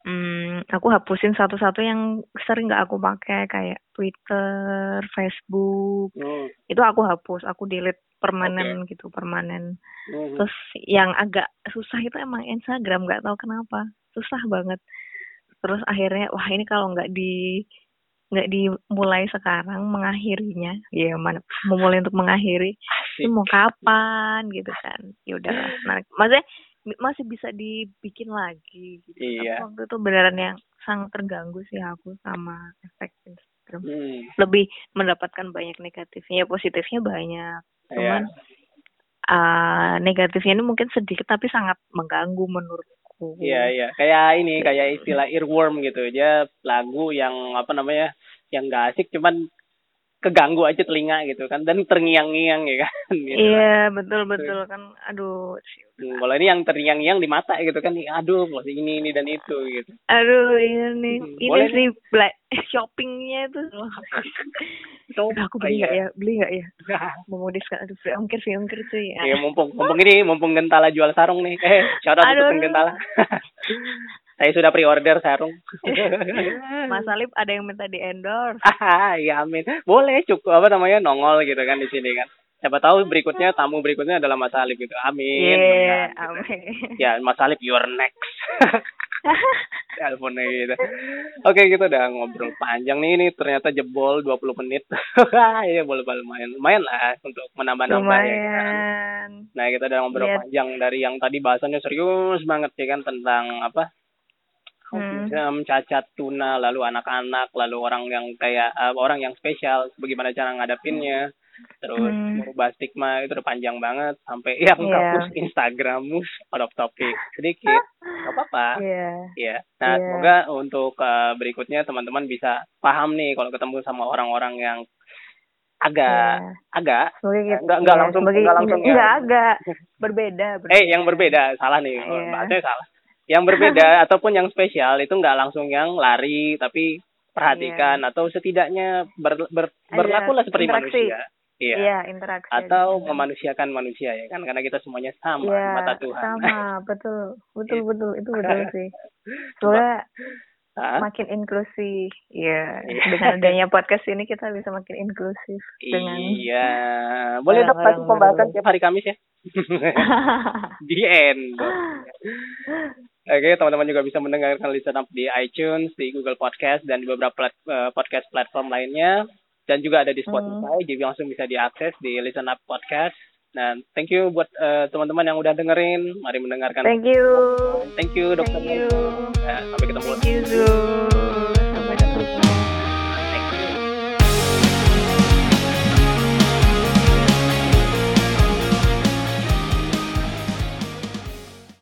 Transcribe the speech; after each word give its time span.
hmm, 0.06 0.70
aku 0.70 0.88
hapusin 0.94 1.34
satu-satu 1.34 1.82
yang 1.82 2.22
sering 2.46 2.70
nggak 2.70 2.86
aku 2.88 2.96
pakai 3.02 3.50
kayak 3.50 3.80
Twitter 3.92 5.02
Facebook. 5.12 6.14
Hmm. 6.14 6.48
itu 6.70 6.82
aku 6.82 7.02
hapus 7.04 7.44
aku 7.50 7.66
delete 7.66 8.06
permanen 8.22 8.86
gitu 8.86 9.10
permanen. 9.10 9.82
Hmm. 10.06 10.38
terus 10.38 10.54
yang 10.86 11.10
agak 11.18 11.50
susah 11.74 11.98
itu 11.98 12.14
emang 12.22 12.46
Instagram 12.46 13.10
nggak 13.10 13.26
tahu 13.26 13.36
kenapa. 13.36 13.90
Susah 14.14 14.42
banget. 14.48 14.80
Terus 15.66 15.82
akhirnya 15.90 16.30
wah 16.30 16.48
ini 16.54 16.64
kalau 16.70 16.94
nggak 16.94 17.10
di 17.10 17.66
nggak 18.30 18.50
dimulai 18.50 19.26
sekarang 19.34 19.90
mengakhirinya. 19.90 20.78
Ya 20.94 21.18
mana 21.18 21.42
memulai 21.66 22.06
untuk 22.06 22.18
mengakhiri. 22.18 22.78
Ini 23.22 23.30
mau 23.34 23.46
kapan 23.50 24.54
gitu 24.54 24.70
kan. 24.70 25.02
Ya 25.26 25.42
udahlah 25.42 25.74
nah 25.90 25.98
maksudnya 26.22 26.46
masih 27.02 27.26
bisa 27.26 27.50
dibikin 27.50 28.30
lagi 28.30 29.02
gitu 29.10 29.18
Iya. 29.18 29.58
Tapi 29.58 29.64
waktu 29.66 29.82
itu 29.90 29.98
beneran 29.98 30.38
yang 30.38 30.58
sangat 30.86 31.10
terganggu 31.12 31.66
sih 31.68 31.82
aku 31.82 32.14
sama 32.22 32.72
efek 32.86 33.12
Instagram 33.26 33.82
hmm. 33.84 34.38
lebih 34.38 34.70
mendapatkan 34.94 35.50
banyak 35.50 35.76
negatifnya 35.82 36.46
ya 36.46 36.48
positifnya 36.48 37.02
banyak 37.02 37.60
iya. 37.66 37.90
cuman 37.90 38.24
yeah. 38.30 39.34
uh, 39.34 39.96
negatifnya 40.00 40.62
ini 40.62 40.64
mungkin 40.64 40.88
sedikit 40.94 41.26
tapi 41.26 41.50
sangat 41.50 41.82
mengganggu 41.90 42.46
menurutku 42.46 43.42
iya 43.42 43.74
iya 43.74 43.88
kayak 43.98 44.46
ini 44.46 44.62
kayak 44.62 45.02
istilah 45.02 45.26
earworm 45.26 45.82
gitu 45.82 46.06
aja 46.06 46.46
lagu 46.62 47.10
yang 47.10 47.58
apa 47.58 47.74
namanya 47.74 48.14
yang 48.54 48.70
gak 48.70 48.94
asik 48.94 49.10
cuman 49.10 49.50
keganggu 50.26 50.66
aja 50.66 50.82
telinga 50.82 51.22
gitu 51.30 51.46
kan. 51.46 51.62
Dan 51.62 51.86
terngiang-ngiang 51.86 52.66
ya 52.66 52.78
kan. 52.82 52.94
Gitu. 53.26 53.38
iya 53.38 53.94
betul 53.94 54.26
betul 54.26 54.66
kan. 54.66 54.94
Aduh 55.10 55.62
hmm, 56.02 56.18
kalau 56.18 56.34
ini 56.38 56.46
yang 56.50 56.62
terngiang-ngiang 56.66 57.22
di 57.22 57.30
mata 57.30 57.54
gitu 57.62 57.78
kan. 57.78 57.94
Aduh 57.94 58.50
masih 58.50 58.74
ini 58.74 59.06
ini 59.06 59.10
dan 59.14 59.30
itu 59.30 59.56
gitu. 59.70 59.92
Aduh 60.10 60.58
ini 60.58 60.86
nih. 60.98 61.18
Hmm, 61.22 61.38
ini 61.38 61.50
boleh 61.50 61.68
sih 61.70 61.88
black 62.10 62.34
shoppingnya 62.74 63.54
itu. 63.54 63.62
So, 65.14 65.30
aku 65.32 65.62
beli 65.62 65.86
nggak 65.86 65.94
iya. 65.94 66.10
ya? 66.10 66.18
Beli 66.18 66.42
nggak 66.42 66.52
ya? 66.52 66.66
Memodiskan 67.30 67.86
aduh 67.86 67.96
free 68.02 68.18
ongkir 68.18 68.42
free 68.42 68.58
ongkir 68.58 68.82
cuy 68.90 69.14
ya. 69.14 69.22
iya 69.24 69.38
mumpung 69.38 69.72
mumpung 69.72 70.02
ini 70.02 70.26
mumpung 70.26 70.58
gentala 70.58 70.90
jual 70.90 71.14
sarung 71.14 71.46
nih. 71.46 71.56
Eh 71.62 71.86
shout 72.02 72.18
out 72.18 72.26
aduh, 72.26 72.52
gentala 72.58 72.98
Saya 74.36 74.52
sudah 74.52 74.72
pre-order 74.76 75.24
sarung. 75.24 75.56
Mas 76.92 77.08
Alip 77.08 77.32
ada 77.40 77.56
yang 77.56 77.64
minta 77.64 77.88
di 77.88 78.04
endorse. 78.04 78.60
ya 79.24 79.48
amin. 79.48 79.64
Boleh 79.88 80.28
cukup 80.28 80.60
apa 80.60 80.68
namanya 80.76 81.00
nongol 81.00 81.48
gitu 81.48 81.64
kan 81.64 81.80
di 81.80 81.88
sini 81.88 82.12
kan. 82.12 82.28
Siapa 82.60 82.84
tahu 82.84 83.08
berikutnya 83.08 83.56
tamu 83.56 83.80
berikutnya 83.80 84.20
adalah 84.20 84.36
Mas 84.36 84.52
Alip 84.52 84.76
gitu. 84.76 84.92
Amin. 85.08 85.56
Yeah, 85.56 86.12
amin. 86.20 87.00
Ya 87.00 87.16
Mas 87.24 87.40
Alip 87.40 87.64
you 87.64 87.80
are 87.80 87.88
next. 87.88 88.20
Teleponnya 89.96 90.44
gitu. 90.44 90.76
Oke 91.48 91.72
kita 91.72 91.88
udah 91.88 92.04
ngobrol 92.12 92.52
panjang 92.60 93.00
nih 93.00 93.12
ini 93.16 93.28
ternyata 93.32 93.72
jebol 93.72 94.20
20 94.20 94.60
menit. 94.60 94.84
ya 95.72 95.88
boleh 95.88 96.04
lumayan 96.04 96.52
lumayan 96.60 96.84
lah 96.84 97.16
untuk 97.24 97.48
menambah-nambah 97.56 98.20
ya. 98.28 98.36
Kan. 98.36 99.30
Nah 99.56 99.66
kita 99.72 99.88
udah 99.88 100.00
ngobrol 100.04 100.28
yeah. 100.28 100.44
panjang 100.44 100.70
dari 100.76 101.00
yang 101.00 101.16
tadi 101.24 101.40
bahasannya 101.40 101.80
serius 101.80 102.44
banget 102.44 102.76
ya 102.76 102.86
kan 102.92 103.08
tentang 103.08 103.64
apa 103.64 103.96
hmm. 104.94 105.64
cacat 105.66 106.06
tuna 106.14 106.62
lalu 106.62 106.86
anak-anak 106.86 107.50
lalu 107.56 107.78
orang 107.82 108.04
yang 108.12 108.26
kayak 108.38 108.70
uh, 108.76 108.94
orang 108.94 109.22
yang 109.24 109.34
spesial 109.38 109.90
bagaimana 109.98 110.36
cara 110.36 110.54
ngadapinnya 110.54 111.34
terus 111.80 112.12
hmm. 112.12 112.44
merubah 112.44 112.70
stigma 112.76 113.24
itu 113.24 113.32
udah 113.32 113.48
panjang 113.48 113.78
banget 113.80 114.20
sampai 114.28 114.60
yang 114.68 114.80
yeah. 114.84 114.96
hapus 115.16 115.26
Instagrammu 115.34 116.20
out 116.52 116.64
of 116.68 116.72
topic 116.76 117.16
sedikit 117.40 117.82
nggak 118.04 118.34
apa-apa 118.36 118.68
yeah. 118.84 119.16
ya 119.40 119.56
nah 119.80 119.96
yeah. 119.96 120.02
semoga 120.04 120.36
untuk 120.52 120.94
uh, 121.00 121.34
berikutnya 121.40 121.88
teman-teman 121.88 122.28
bisa 122.28 122.68
paham 122.84 123.16
nih 123.16 123.34
kalau 123.38 123.50
ketemu 123.54 123.80
sama 123.88 124.04
orang-orang 124.04 124.60
yang 124.60 124.80
agak 125.84 126.40
yeah. 126.42 126.78
agak 126.80 127.08
gitu. 127.22 127.62
nggak 127.68 127.80
nggak 127.84 127.98
langsung 128.00 128.22
nggak 128.26 128.56
langsung 128.58 128.82
ya 128.82 128.94
nggak 128.96 129.12
agak 129.24 129.56
berbeda, 130.00 130.48
berbeda 130.64 130.76
eh 130.76 130.84
yang 130.90 131.04
berbeda 131.08 131.56
salah 131.62 131.80
nih 131.80 132.00
yeah. 132.00 132.32
bahasanya 132.32 132.64
salah 132.64 132.86
yang 133.26 133.44
berbeda 133.50 134.06
ataupun 134.06 134.38
yang 134.38 134.48
spesial 134.50 134.98
itu 135.02 135.14
nggak 135.14 135.38
langsung 135.38 135.70
yang 135.70 135.98
lari 135.98 136.58
tapi 136.62 137.02
perhatikan 137.36 138.00
yeah. 138.00 138.10
atau 138.10 138.32
setidaknya 138.32 138.88
ber, 139.20 139.36
ber, 139.52 139.76
berlaku 139.92 140.32
lah 140.32 140.44
seperti 140.48 140.66
interaksi. 140.72 141.04
manusia. 141.12 141.20
Iya. 141.56 141.76
Iya, 141.80 141.98
interaksi. 142.12 142.52
Atau 142.52 143.00
juga. 143.00 143.16
memanusiakan 143.16 143.70
manusia 143.72 144.12
ya 144.12 144.28
kan 144.28 144.44
karena 144.44 144.60
kita 144.60 144.80
semuanya 144.84 145.16
sama 145.20 145.52
yeah, 145.52 145.76
mata 145.76 145.94
Tuhan. 146.00 146.24
Sama, 146.24 146.60
betul. 146.90 147.40
Betul 147.56 147.80
iya. 147.80 147.88
betul 147.88 148.12
itu 148.16 148.30
betul 148.32 148.60
sih. 148.72 148.88
Soalnya 149.64 150.04
Hah? 150.76 151.00
makin 151.00 151.28
inklusif. 151.32 152.12
Ya, 152.32 152.84
yeah. 152.84 153.04
dengan 153.08 153.40
adanya 153.40 153.66
podcast 153.72 154.04
ini 154.12 154.28
kita 154.28 154.52
bisa 154.52 154.72
makin 154.72 154.96
inklusif 155.08 155.64
dengan 155.80 156.20
Iya. 156.20 156.70
Boleh 157.44 157.64
dapat 157.64 158.04
pembahasan 158.04 158.52
tiap 158.52 158.68
hari 158.68 158.80
Kamis 158.84 159.08
ya. 159.08 159.16
Di 160.84 161.04
end. 161.08 161.56
Oke, 163.26 163.58
teman-teman 163.58 163.90
juga 163.90 164.06
bisa 164.06 164.22
mendengarkan 164.22 164.70
Listen 164.70 165.02
Up 165.02 165.10
di 165.10 165.26
iTunes, 165.26 165.90
di 165.98 166.14
Google 166.14 166.38
Podcast, 166.38 166.86
dan 166.86 167.02
di 167.02 167.10
beberapa 167.10 167.34
plat, 167.34 167.54
uh, 167.66 167.90
podcast 167.90 168.30
platform 168.30 168.70
lainnya. 168.70 169.26
Dan 169.66 169.82
juga 169.82 170.06
ada 170.06 170.14
di 170.14 170.22
hmm. 170.22 170.30
Spotify, 170.30 170.78
hmm. 170.78 170.86
jadi 170.86 171.02
langsung 171.02 171.26
bisa 171.26 171.50
diakses 171.50 171.98
di 172.06 172.22
Listen 172.22 172.46
Up 172.46 172.62
Podcast. 172.70 173.18
Dan 173.50 173.82
thank 173.98 174.14
you 174.14 174.30
buat 174.30 174.46
uh, 174.62 174.86
teman-teman 174.94 175.26
yang 175.26 175.42
udah 175.42 175.58
dengerin. 175.58 176.22
Mari 176.22 176.38
mendengarkan. 176.38 176.86
Thank 176.86 177.10
you. 177.10 177.26
Thank 177.98 178.14
you, 178.14 178.38
dokter. 178.38 178.62
Thank 178.62 178.70
you. 178.70 178.86
Ya, 179.42 179.58
sampai 179.74 179.86
ketemu. 179.90 180.12
Thank 180.22 180.46
you, 180.54 181.15